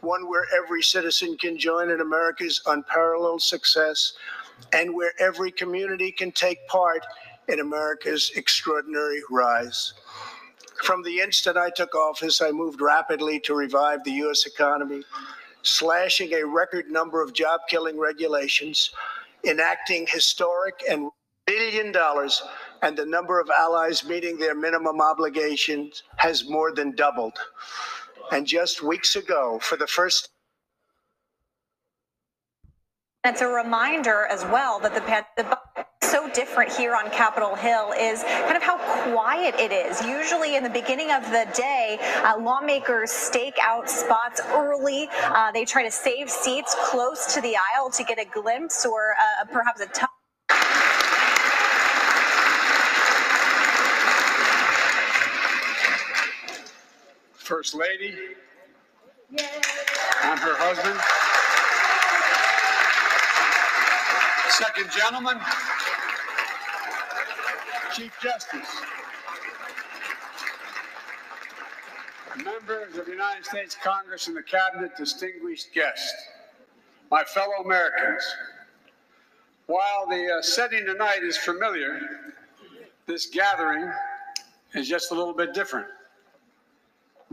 [0.00, 4.14] one where every citizen can join in America's unparalleled success,
[4.72, 7.04] and where every community can take part
[7.48, 9.92] in America's extraordinary rise.
[10.82, 14.46] From the instant I took office, I moved rapidly to revive the U.S.
[14.46, 15.02] economy,
[15.60, 18.90] slashing a record number of job killing regulations,
[19.44, 21.10] enacting historic and
[21.46, 22.42] billion dollars,
[22.82, 27.38] and the number of allies meeting their minimum obligations has more than doubled.
[28.32, 30.28] And just weeks ago, for the first
[33.24, 38.24] It's a reminder as well that the, the so different here on Capitol Hill is
[38.24, 38.76] kind of how
[39.12, 40.04] quiet it is.
[40.04, 45.08] Usually, in the beginning of the day, uh, lawmakers stake out spots early.
[45.22, 49.14] Uh, they try to save seats close to the aisle to get a glimpse or
[49.40, 49.88] uh, perhaps a.
[57.52, 58.14] First Lady
[59.28, 60.98] and her husband.
[64.48, 65.38] Second Gentleman,
[67.94, 68.74] Chief Justice,
[72.42, 76.10] members of the United States Congress and the Cabinet, distinguished guests,
[77.10, 78.24] my fellow Americans.
[79.66, 82.00] While the uh, setting tonight is familiar,
[83.04, 83.92] this gathering
[84.72, 85.88] is just a little bit different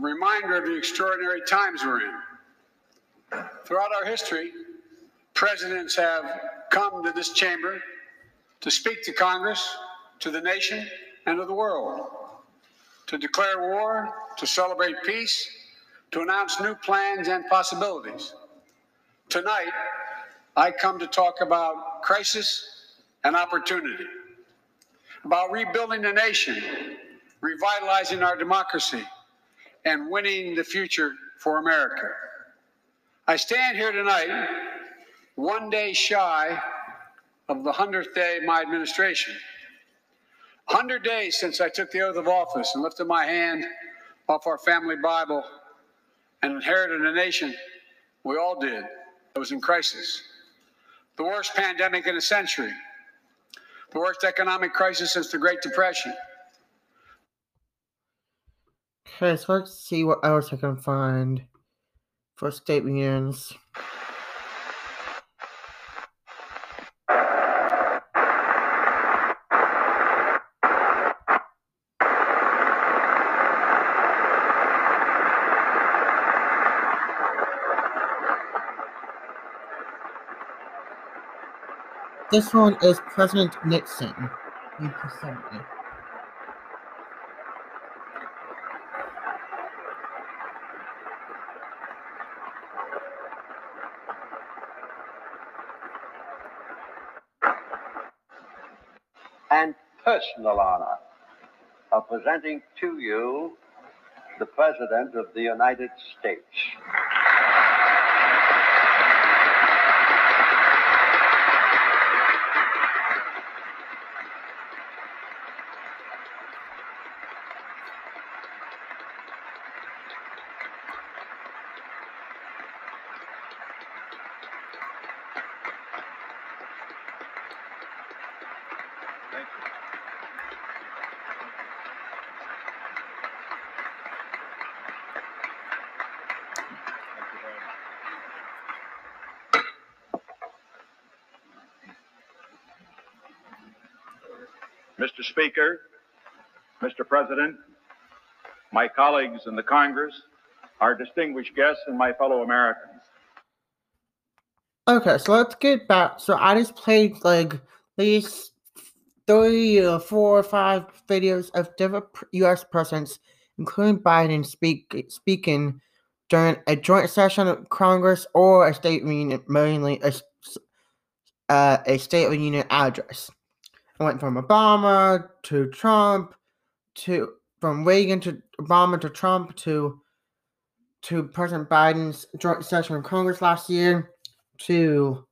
[0.00, 2.14] reminder of the extraordinary times we're in.
[3.64, 4.50] Throughout our history,
[5.34, 6.24] presidents have
[6.70, 7.80] come to this chamber
[8.60, 9.76] to speak to Congress,
[10.20, 10.86] to the nation,
[11.26, 12.08] and to the world,
[13.06, 15.48] to declare war, to celebrate peace,
[16.10, 18.34] to announce new plans and possibilities.
[19.28, 19.70] Tonight,
[20.56, 24.06] I come to talk about crisis and opportunity,
[25.24, 26.56] about rebuilding the nation,
[27.40, 29.04] revitalizing our democracy
[29.84, 32.08] and winning the future for America.
[33.26, 34.28] I stand here tonight,
[35.36, 36.60] one day shy
[37.48, 39.34] of the 100th day of my administration.
[40.66, 43.64] 100 days since I took the oath of office and lifted my hand
[44.28, 45.42] off our family Bible
[46.42, 47.54] and inherited a nation
[48.22, 50.22] we all did that was in crisis.
[51.16, 52.72] The worst pandemic in a century,
[53.92, 56.14] the worst economic crisis since the Great Depression.
[59.06, 61.42] Okay, so let's see what else I can find
[62.36, 62.84] for state.
[82.30, 84.14] This one is President Nixon.
[84.78, 85.58] 1970.
[85.58, 85.79] and
[100.20, 100.98] personal honor
[101.92, 103.52] of presenting to you
[104.38, 106.44] the President of the United States.
[145.40, 145.80] Speaker,
[146.82, 147.06] Mr.
[147.06, 147.56] President,
[148.74, 150.14] my colleagues in the Congress,
[150.82, 153.00] our distinguished guests, and my fellow Americans.
[154.86, 156.20] Okay, so let's get back.
[156.20, 157.58] So I just played like
[157.96, 158.52] these
[159.26, 162.62] three or four or five videos of different U.S.
[162.62, 163.18] presidents,
[163.56, 165.80] including Biden, speak speaking
[166.28, 170.12] during a joint session of Congress or a State of mainly a,
[171.48, 173.30] uh, a State address.
[174.00, 176.34] Went from Obama to Trump
[176.94, 180.00] to from Reagan to Obama to Trump to
[181.02, 184.12] to President Biden's joint session of Congress last year
[184.58, 185.26] to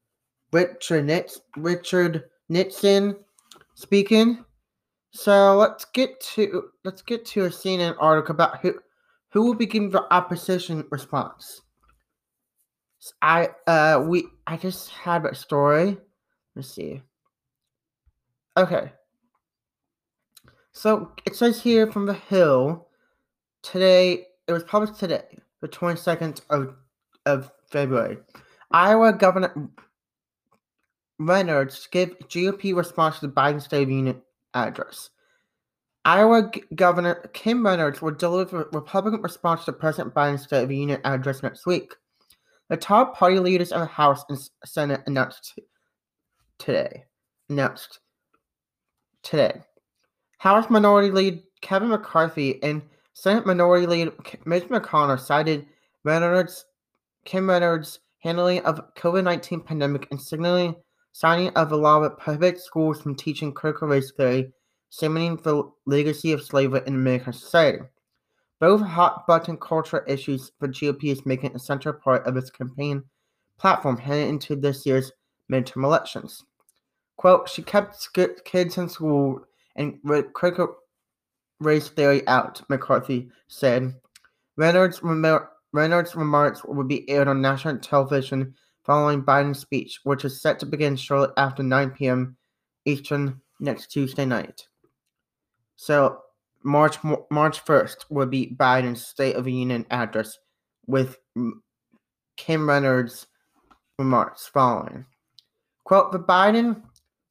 [0.53, 1.11] Richard
[1.57, 3.17] Richard Nixon
[3.75, 4.45] speaking.
[5.13, 8.75] So let's get to let's get to a CNN article about who
[9.31, 11.63] who will be giving the opposition response.
[13.23, 15.97] I uh we I just had a story.
[16.55, 17.03] Let's see.
[18.59, 18.91] Okay.
[20.73, 22.89] So it says here from the Hill
[23.63, 24.27] today.
[24.49, 26.75] It was published today, the twenty second of
[27.25, 28.19] of February.
[28.73, 29.71] Iowa Governor
[31.21, 34.21] Reynolds gave GOP response to the Biden State of Union
[34.55, 35.11] address.
[36.05, 40.77] Iowa G- Governor Kim Reynolds will deliver Republican response to President Biden's State of the
[40.77, 41.95] Union address next week.
[42.71, 45.59] The top party leaders in the House and Senate announced
[46.59, 47.05] today.
[47.49, 48.01] Announced
[49.23, 49.63] today.
[50.39, 52.83] House Minority Leader Kevin McCarthy and
[53.15, 54.13] Senate Minority Leader
[54.45, 55.67] Mitch McConnell cited
[56.05, 56.65] Reynolds,
[57.25, 60.77] Kim Reynolds' handling of COVID-19 pandemic and signaling
[61.13, 64.53] signing of a law that prohibits schools from teaching critical race theory,
[64.89, 67.81] examining the legacy of slavery in American society.
[68.61, 73.03] Both hot button cultural issues the GOP is making a central part of its campaign
[73.59, 75.11] platform heading into this year's
[75.51, 76.45] midterm elections.
[77.19, 78.09] Quote, she kept
[78.45, 79.41] kids in school
[79.77, 79.99] and
[80.33, 80.77] critical
[81.61, 83.93] race theory out, McCarthy said.
[84.57, 85.03] Reynolds,
[85.73, 88.55] Reynolds' remarks will be aired on national television
[88.85, 92.37] following Biden's speech, which is set to begin shortly after 9 p.m.
[92.85, 94.67] Eastern next Tuesday night.
[95.77, 96.21] So,
[96.63, 96.99] March
[97.31, 100.39] March 1st will be Biden's State of the Union address
[100.87, 101.19] with
[102.37, 103.27] Kim Reynolds'
[103.99, 105.05] remarks following.
[105.85, 106.83] Quote, the Biden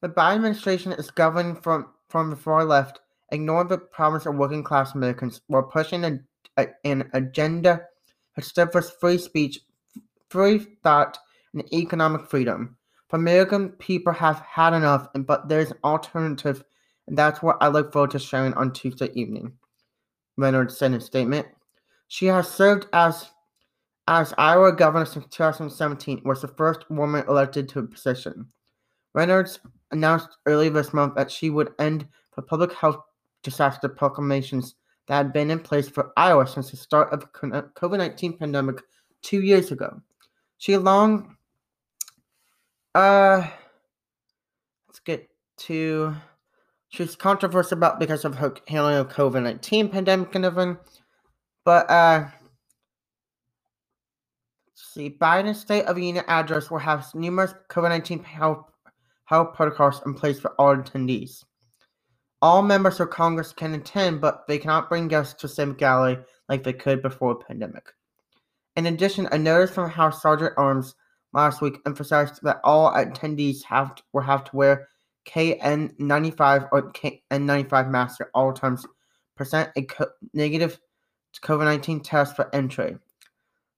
[0.02, 3.00] the Biden administration is governed from, from the far left,
[3.32, 6.20] ignoring the problems of working class Americans while pushing a,
[6.58, 7.82] a, an agenda
[8.36, 9.60] that stifles free speech,
[10.30, 11.18] free thought,
[11.54, 12.78] and economic freedom.
[13.10, 16.64] For American people have had enough, and but there's an alternative,
[17.08, 19.54] and that's what I look forward to sharing on Tuesday evening.
[20.36, 21.48] Reynolds said in a statement.
[22.10, 23.32] She has served as
[24.08, 28.48] as Iowa governor since 2017, was the first woman elected to a position.
[29.14, 29.60] Reynolds
[29.91, 32.99] announced earlier this month that she would end the public health
[33.43, 34.75] disaster proclamations
[35.07, 38.81] that had been in place for Iowa since the start of the COVID 19 pandemic
[39.21, 40.01] two years ago.
[40.57, 41.38] She long
[42.95, 43.47] uh
[44.88, 46.15] let's get to
[46.89, 50.77] she's controversial about because of her handling of COVID 19 pandemic and everything.
[51.63, 52.27] But uh
[54.73, 58.65] see, Biden's State of the Union address will have numerous COVID 19 health
[59.28, 61.43] health protocols in place for all attendees.
[62.41, 66.17] All members of Congress can attend, but they cannot bring guests to Civic Gallery
[66.47, 67.91] like they could before the pandemic.
[68.78, 70.95] In addition, a notice from House Sergeant Arms
[71.34, 74.88] last week emphasized that all attendees have to, will have to wear
[75.28, 78.86] KN95 or KN95 masks at all times,
[79.36, 80.80] present a co- negative
[81.43, 82.97] COVID 19 test for entry.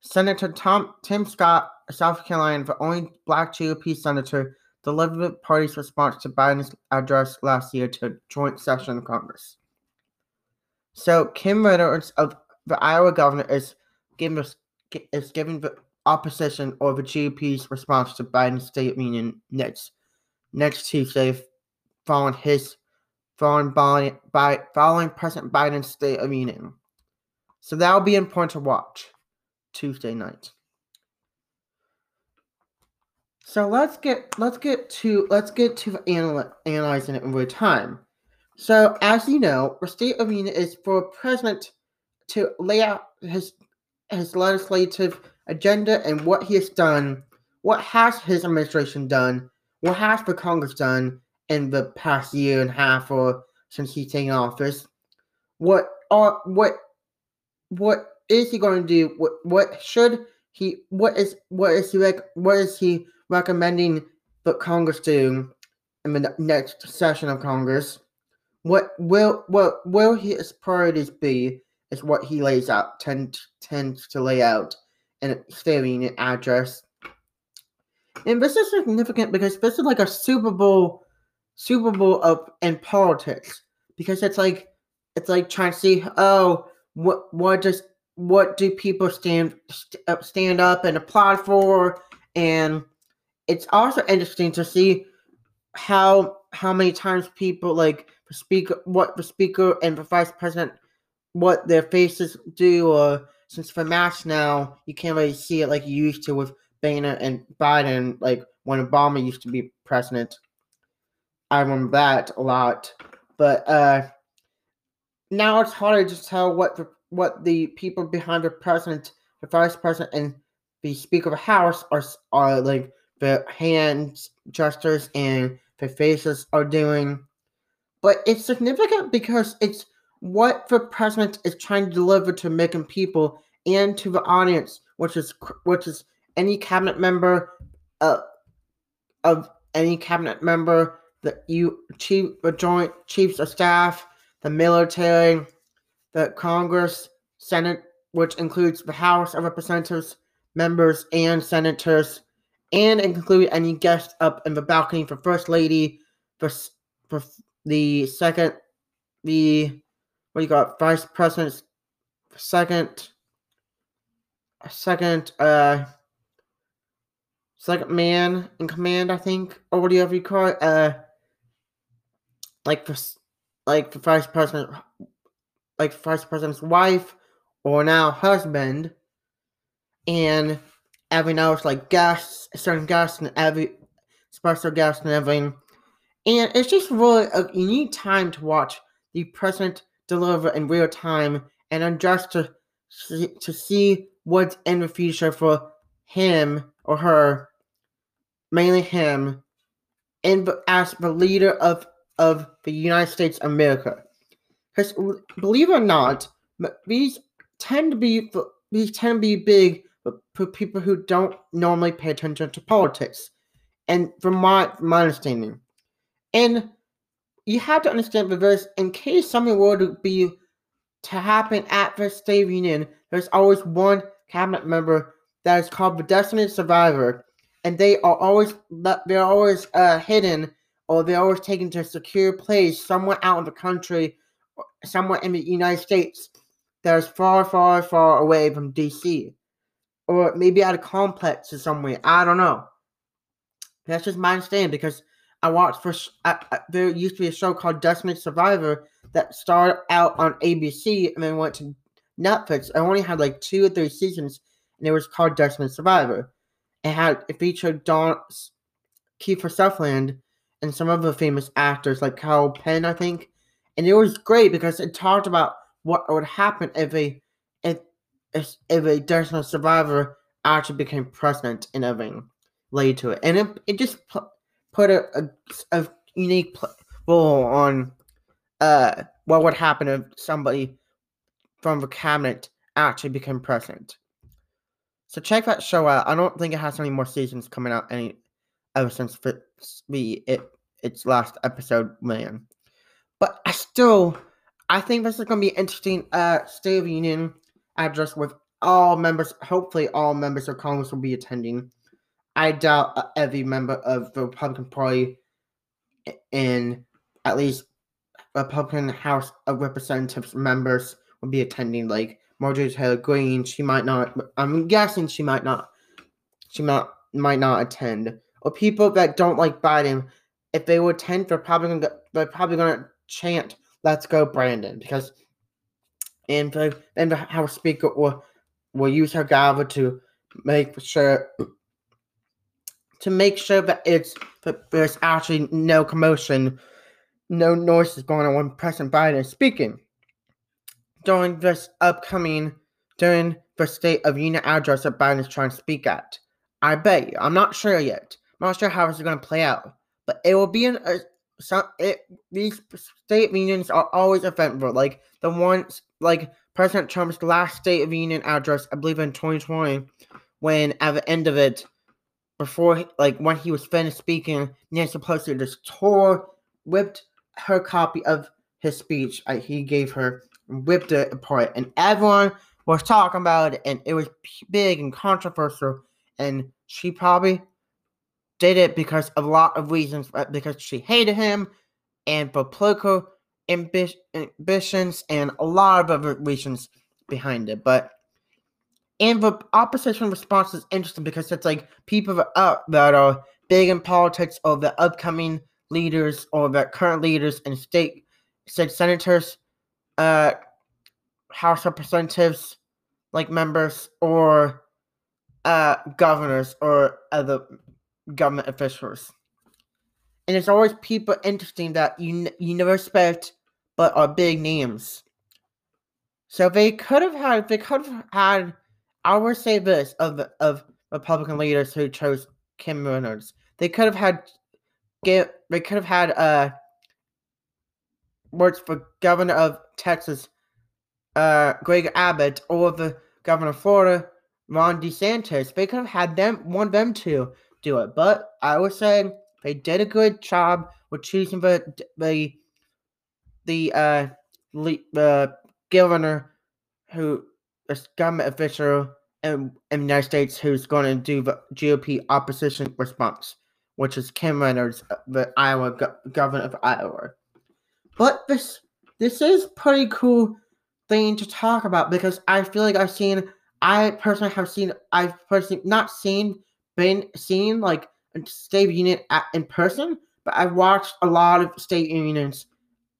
[0.02, 6.30] Senator Tom Tim Scott, South Carolina, the only black GOP senator the party's response to
[6.30, 9.58] Biden's address last year to a joint session of Congress.
[10.94, 13.76] So Kim Reynolds of the Iowa governor is
[14.18, 14.44] giving
[15.14, 15.76] is giving the
[16.06, 19.92] opposition or the GOP's response to Biden's State of Union next
[20.54, 21.40] next Tuesday,
[22.06, 22.78] following his
[23.38, 26.74] following by, by following President Biden's State of Union.
[27.62, 29.08] So that will be important to watch
[29.72, 30.52] Tuesday night.
[33.50, 37.98] So let's get let's get to let's get to anal- analyzing it over time.
[38.58, 41.72] So as you know, the State of Union is for a president
[42.28, 43.54] to lay out his
[44.12, 47.24] his legislative agenda and what he has done,
[47.64, 49.50] what has his administration done,
[49.82, 54.12] what has the Congress done in the past year and a half or since he's
[54.12, 54.88] taken office.
[55.58, 56.74] What are what
[57.70, 59.16] what is he going to do?
[59.18, 64.06] What what should he what is what is he like what is he recommending
[64.44, 65.52] the Congress do
[66.06, 68.00] in the next session of Congress.
[68.64, 71.60] what will what will his priorities be
[71.92, 74.76] is what he lays out tend, tends to lay out
[75.22, 76.84] in a Union address.
[78.26, 81.04] And this is significant because this is like a Super Bowl
[81.56, 83.64] Super Bowl of in politics
[83.98, 84.68] because it's like
[85.16, 87.84] it's like trying to see oh what what does
[88.16, 92.02] what do people stand st- stand up and applaud for
[92.36, 92.84] and
[93.50, 95.06] it's also interesting to see
[95.74, 100.72] how how many times people like the speaker what the speaker and the vice president
[101.34, 105.86] what their faces do or since for mass now you can't really see it like
[105.86, 110.36] you used to with Boehner and Biden like when Obama used to be president.
[111.52, 112.94] I remember that a lot.
[113.38, 114.08] But uh
[115.32, 119.76] now it's harder to tell what the what the people behind the president, the vice
[119.76, 120.36] president, and
[120.84, 126.66] the speaker of the house are are like the hands gestures and the faces are
[126.66, 127.20] doing.
[128.02, 129.86] But it's significant because it's
[130.22, 135.18] what the president is trying to deliver to American people and to the audience, which
[135.18, 136.06] is which is
[136.38, 137.52] any cabinet member,
[138.02, 138.20] uh,
[139.24, 144.08] of any cabinet member, that you chief, the joint chiefs of staff,
[144.42, 145.46] the military,
[146.14, 150.18] the Congress, Senate, which includes the House of Representatives,
[150.56, 152.22] members, and senators,
[152.72, 156.00] and include any guests up in the balcony for First Lady,
[156.40, 156.50] for,
[157.10, 157.24] for
[157.66, 158.54] the second,
[159.24, 159.82] the
[160.34, 161.64] what do you got, Vice President,
[162.36, 163.10] second,
[164.70, 165.86] second, uh,
[167.58, 170.94] second man in command, I think, or whatever you call it, uh,
[172.66, 172.96] like for,
[173.66, 174.70] like the Vice President,
[175.80, 177.16] like Vice President's wife,
[177.64, 178.92] or now husband,
[180.08, 180.60] and
[181.12, 183.72] every now it's like guests, certain guests, and every
[184.32, 185.54] special guests and everything.
[186.26, 188.80] And it's just really a unique time to watch
[189.14, 192.52] the president deliver in real time and then just to
[193.42, 195.72] to see what's in the future for
[196.06, 197.50] him or her,
[198.52, 199.44] mainly him,
[200.24, 201.86] and as the leader of
[202.18, 204.04] of the United States of America.
[204.76, 204.94] Because
[205.40, 206.28] believe it or not,
[206.86, 207.20] these
[207.60, 208.32] tend to be
[208.72, 209.84] these tend to be big
[210.34, 213.32] for people who don't normally pay attention to politics,
[213.88, 215.60] and from my from my understanding,
[216.34, 216.70] and
[217.46, 220.32] you have to understand that there's in case something were to be
[221.04, 226.04] to happen at the State Union, there's always one cabinet member that is called the
[226.04, 227.26] designated survivor,
[227.64, 228.54] and they are always
[229.06, 230.52] they're always uh, hidden
[230.88, 234.18] or they're always taken to a secure place somewhere out of the country,
[234.84, 236.30] somewhere in the United States
[236.84, 239.32] that is far, far, far away from DC,
[240.10, 242.00] or maybe at a complex or somewhere.
[242.04, 242.66] I don't know.
[243.86, 245.04] That's just my understanding because
[245.44, 245.94] I watched for
[246.26, 246.36] uh,
[246.70, 251.24] there used to be a show called Designated Survivor that started out on ABC and
[251.24, 251.76] then went to
[252.20, 252.72] Netflix.
[252.74, 254.42] I only had like two or three seasons,
[254.80, 256.34] and it was called Designated Survivor.
[256.84, 258.18] It had it featured Don
[259.22, 260.18] Kiefer Sutherland
[260.64, 263.30] and some other famous actors like Kal Penn, I think.
[263.78, 265.54] And it was great because it talked about
[265.84, 267.22] what would happen if a
[268.34, 272.30] if if, a designated survivor actually became president and everything
[272.72, 273.20] laid to it.
[273.24, 275.30] And it, it just put, a, a,
[275.72, 276.56] a unique
[277.08, 277.92] role on
[278.62, 280.78] uh what would happen if somebody
[281.62, 283.98] from the cabinet actually became president.
[285.08, 286.08] So check that show out.
[286.08, 288.18] I don't think it has any more seasons coming out any
[288.76, 289.18] ever since
[289.90, 290.42] the it
[290.84, 292.46] its last episode man.
[293.20, 294.18] But I still
[294.70, 297.34] I think this is gonna be interesting uh State of Union
[297.80, 301.72] address with all members hopefully all members of Congress will be attending.
[302.36, 305.18] I doubt every member of the Republican Party
[306.32, 306.86] in
[307.26, 307.64] at least
[308.36, 311.88] Republican House of Representatives members will be attending.
[311.88, 314.18] Like Marjorie Taylor Greene, she might not.
[314.38, 315.70] I'm guessing she might not.
[316.50, 318.18] She might might not attend.
[318.42, 320.08] Or people that don't like Biden,
[320.54, 325.12] if they would attend, they're probably gonna they're probably gonna chant "Let's go, Brandon," because
[326.30, 328.24] and the and the House Speaker will
[328.74, 330.00] will use her gavel to
[330.46, 331.28] make sure
[333.00, 334.14] to make sure that it's
[334.44, 336.60] that there's actually no commotion,
[337.30, 339.80] no noises going on when President Biden is speaking.
[341.04, 342.54] During this upcoming,
[342.98, 346.20] during the State of Union address that Biden is trying to speak at.
[346.62, 347.18] I bet you.
[347.20, 348.16] I'm not sure yet.
[348.40, 349.76] I'm not sure how this is going to play out.
[350.06, 350.98] But it will be in a,
[351.40, 352.62] some, it, these
[353.06, 354.74] State Unions are always eventful.
[354.74, 359.86] Like the ones, like President Trump's last State of Union address, I believe in 2020,
[360.40, 361.66] when at the end of it,
[362.38, 366.30] before like when he was finished speaking, Nancy Pelosi just tore,
[366.66, 367.04] whipped
[367.38, 368.30] her copy of
[368.60, 372.32] his speech he gave her, whipped it apart, and everyone
[372.66, 374.10] was talking about it, and it was
[374.52, 375.82] big and controversial.
[376.18, 377.42] And she probably
[378.40, 381.48] did it because a lot of reasons, uh, because she hated him,
[382.08, 383.08] and for political
[383.50, 386.70] ambitions, and a lot of other reasons
[387.08, 387.64] behind it.
[387.64, 387.92] But
[389.00, 393.70] and the opposition response is interesting because it's like people that are, that are big
[393.70, 398.04] in politics or the upcoming leaders or the current leaders and state
[398.48, 399.38] said senators,
[399.98, 400.34] uh,
[401.32, 402.58] House representatives,
[403.14, 404.64] like members, or
[405.46, 407.42] uh, governors or other
[408.16, 409.12] government officials.
[410.28, 413.34] And it's always people interesting that you you never expect,
[413.76, 415.04] but are big names.
[416.28, 418.54] So they could have had they could have had
[419.04, 423.34] I would say this of of Republican leaders who chose Kim Reynolds.
[423.58, 424.24] They could have had
[425.04, 426.52] get they could have had uh
[428.32, 430.30] works for governor of Texas,
[431.16, 434.08] uh Greg Abbott, or the governor of Florida,
[434.48, 435.54] Ron DeSantis.
[435.56, 437.32] They could have had them want them to
[437.62, 437.96] do it.
[437.96, 441.64] But I was saying they did a good job with choosing the
[441.98, 442.34] the
[443.46, 444.08] the uh
[444.54, 445.36] the
[445.70, 446.32] governor
[446.92, 447.24] who
[447.70, 448.90] is government official
[449.24, 453.36] in, in the United States who's going to do the GOP opposition response,
[453.76, 457.12] which is Kim Reynolds, the Iowa go- governor of Iowa.
[457.98, 458.62] But this
[459.00, 460.36] this is pretty cool
[460.88, 463.24] thing to talk about because I feel like I've seen
[463.62, 466.40] I personally have seen I've personally not seen
[466.80, 467.90] been seen like
[468.26, 472.48] state union at, in person, but I've watched a lot of state unions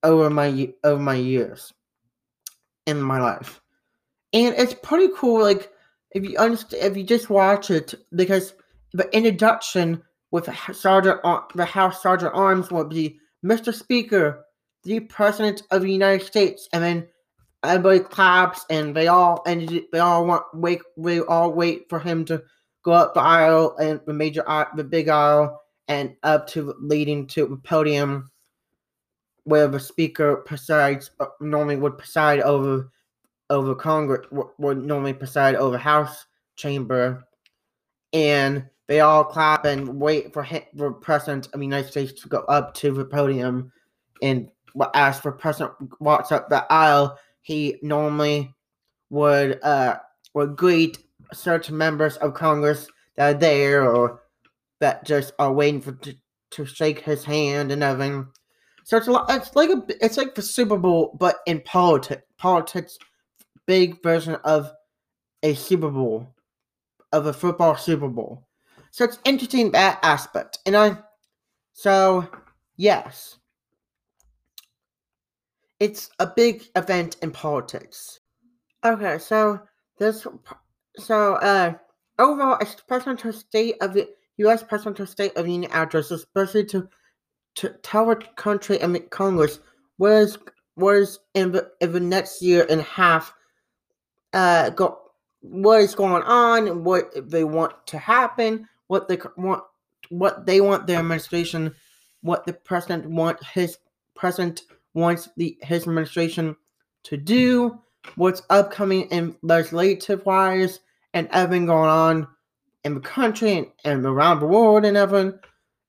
[0.04, 1.74] over my over my years
[2.86, 3.62] in my life,
[4.34, 5.42] and it's pretty cool.
[5.42, 5.72] Like
[6.12, 8.54] if you understand, if you just watch it, because
[8.94, 11.22] the introduction with Sergeant
[11.56, 13.74] the House Sergeant Arms will be Mr.
[13.74, 14.46] Speaker,
[14.84, 17.08] the President of the United States, and then
[17.64, 22.24] everybody claps and they all and they all want wait we all wait for him
[22.26, 22.42] to
[22.84, 27.28] go up the aisle and the major aisle, the big aisle and up to leading
[27.28, 28.30] to the podium
[29.44, 32.92] where the speaker presides uh, normally would preside over
[33.50, 34.28] over Congress
[34.60, 37.24] would normally preside over House chamber.
[38.14, 42.30] And they all clap and wait for him, for President of the United States to
[42.30, 43.72] go up to the podium
[44.22, 44.50] and
[44.94, 48.54] ask for President walks up the aisle he normally
[49.10, 49.98] would uh
[50.36, 51.00] would greet
[51.34, 54.22] certain members of Congress that are there or
[54.80, 56.16] that just are waiting for to,
[56.52, 58.28] to shake his hand and everything.
[58.84, 59.30] So it's lot.
[59.30, 59.84] It's like a.
[60.04, 62.24] It's like the Super Bowl, but in politics.
[62.38, 62.98] Politics,
[63.68, 64.72] big version of
[65.44, 66.34] a Super Bowl,
[67.12, 68.48] of a football Super Bowl.
[68.92, 70.98] So it's interesting that aspect, and I.
[71.74, 72.28] So
[72.78, 73.38] yes,
[75.80, 78.20] it's a big event in politics.
[78.84, 79.62] Okay, so
[80.00, 80.26] this
[80.98, 81.74] so uh
[82.18, 86.88] overall as presidential state of the US presidential state of the union address especially to
[87.56, 89.60] to tell the country and Congress
[89.98, 90.38] was
[90.76, 93.34] was in the, in the next year and a half
[94.34, 95.00] uh go
[95.42, 99.64] what is going on, what they want to happen, what they want
[100.10, 101.74] what they want their administration,
[102.22, 103.78] what the president want his
[104.16, 104.64] president
[104.94, 106.56] wants the his administration
[107.04, 107.80] to do,
[108.16, 110.80] what's upcoming in legislative wise,
[111.14, 112.28] and everything going on
[112.84, 115.38] in the country and, and around the world and everything.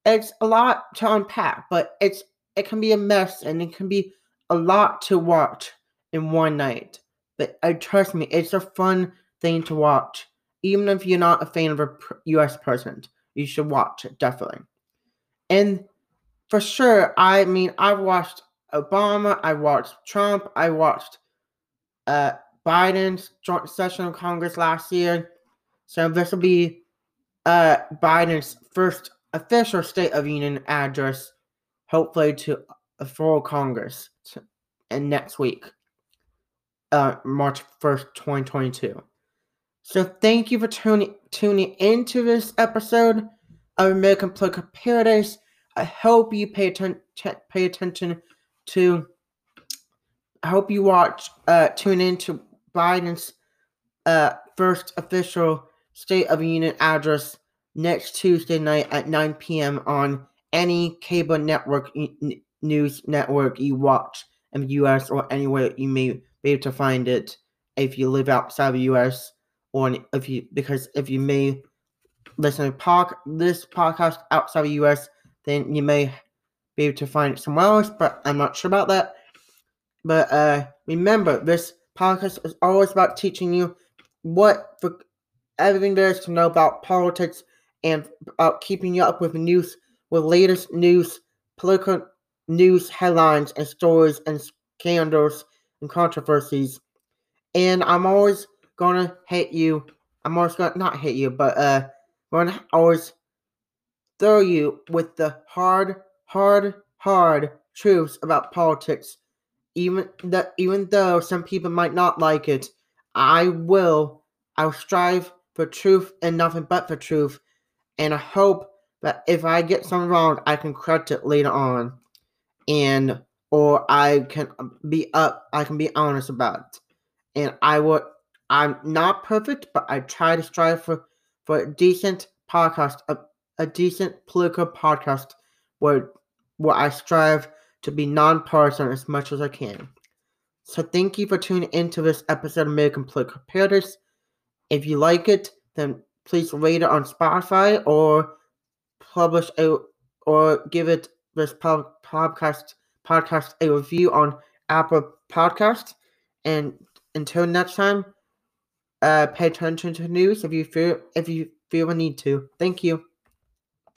[0.05, 2.23] It's a lot to unpack, but it's
[2.57, 4.12] it can be a mess and it can be
[4.49, 5.73] a lot to watch
[6.12, 6.99] in one night.
[7.39, 10.27] But uh, trust me, it's a fun thing to watch.
[10.62, 11.89] Even if you're not a fan of a
[12.27, 12.57] U.S.
[12.57, 14.61] president, you should watch it definitely.
[15.49, 15.85] And
[16.49, 18.43] for sure, I mean, I've watched
[18.74, 19.39] Obama.
[19.43, 20.51] I watched Trump.
[20.57, 21.19] I watched
[22.11, 22.32] uh,
[22.66, 25.31] Biden's joint session of Congress last year.
[25.87, 26.82] So this will be
[27.47, 31.31] uh, Biden's first official State of Union address,
[31.87, 32.59] hopefully to
[32.99, 34.43] a full Congress to,
[34.99, 35.65] next week,
[36.91, 39.01] uh, March 1st, 2022.
[39.82, 43.28] So thank you for tuning tuning into this episode
[43.78, 45.39] of American Political Paradise.
[45.77, 47.01] I hope you pay, atten-
[47.49, 48.20] pay attention
[48.66, 49.07] to
[50.42, 52.40] I hope you watch uh tune in to
[52.74, 53.34] Biden's
[54.06, 57.36] uh first official State of the Union address
[57.74, 59.82] next Tuesday night at 9 p.m.
[59.86, 65.88] on any cable network n- news network you watch in the US or anywhere you
[65.88, 67.36] may be able to find it
[67.76, 69.32] if you live outside the US
[69.72, 71.62] or if you because if you may
[72.38, 75.08] listen to pod, this podcast outside the US
[75.44, 76.12] then you may
[76.76, 79.14] be able to find it somewhere else, but I'm not sure about that.
[80.05, 83.77] But uh, remember, this podcast is always about teaching you
[84.22, 84.98] what for
[85.59, 87.43] everything there is to know about politics
[87.85, 89.77] and about keeping you up with news,
[90.10, 91.20] with latest news,
[91.59, 92.06] political
[92.48, 94.40] news headlines and stories and
[94.81, 95.44] scandals
[95.81, 96.81] and controversies.
[97.55, 98.47] And I'm always
[98.77, 99.86] gonna hit you.
[100.24, 101.89] I'm always gonna not hit you, but uh,
[102.32, 103.12] gonna always
[104.20, 105.97] throw you with the hard,
[106.27, 109.16] hard, hard truths about politics.
[109.74, 112.68] Even that, even though some people might not like it,
[113.14, 114.24] I will.
[114.56, 117.40] I'll strive for truth and nothing but for truth,
[117.98, 118.70] and I hope
[119.02, 121.94] that if I get something wrong, I can correct it later on,
[122.68, 124.48] and or I can
[124.88, 125.48] be up.
[125.52, 126.80] I can be honest about it,
[127.36, 128.02] and I will.
[128.51, 131.05] I'm not perfect, but I try to strive for
[131.44, 133.18] for a decent podcast, a,
[133.59, 135.32] a decent political podcast
[135.78, 136.10] where
[136.56, 137.48] where I strive
[137.82, 139.89] to be nonpartisan as much as I can.
[140.65, 143.97] So thank you for tuning into this episode of American Political Paradise.
[144.69, 148.35] If you like it, then please rate it on Spotify or
[149.01, 149.77] publish a
[150.27, 152.74] or give it this podcast
[153.07, 154.36] podcast a review on
[154.69, 155.94] Apple Podcast.
[156.44, 156.74] And
[157.15, 158.05] until next time,
[159.02, 162.48] uh, pay attention to news if you feel if you feel a need to.
[162.59, 163.05] Thank you.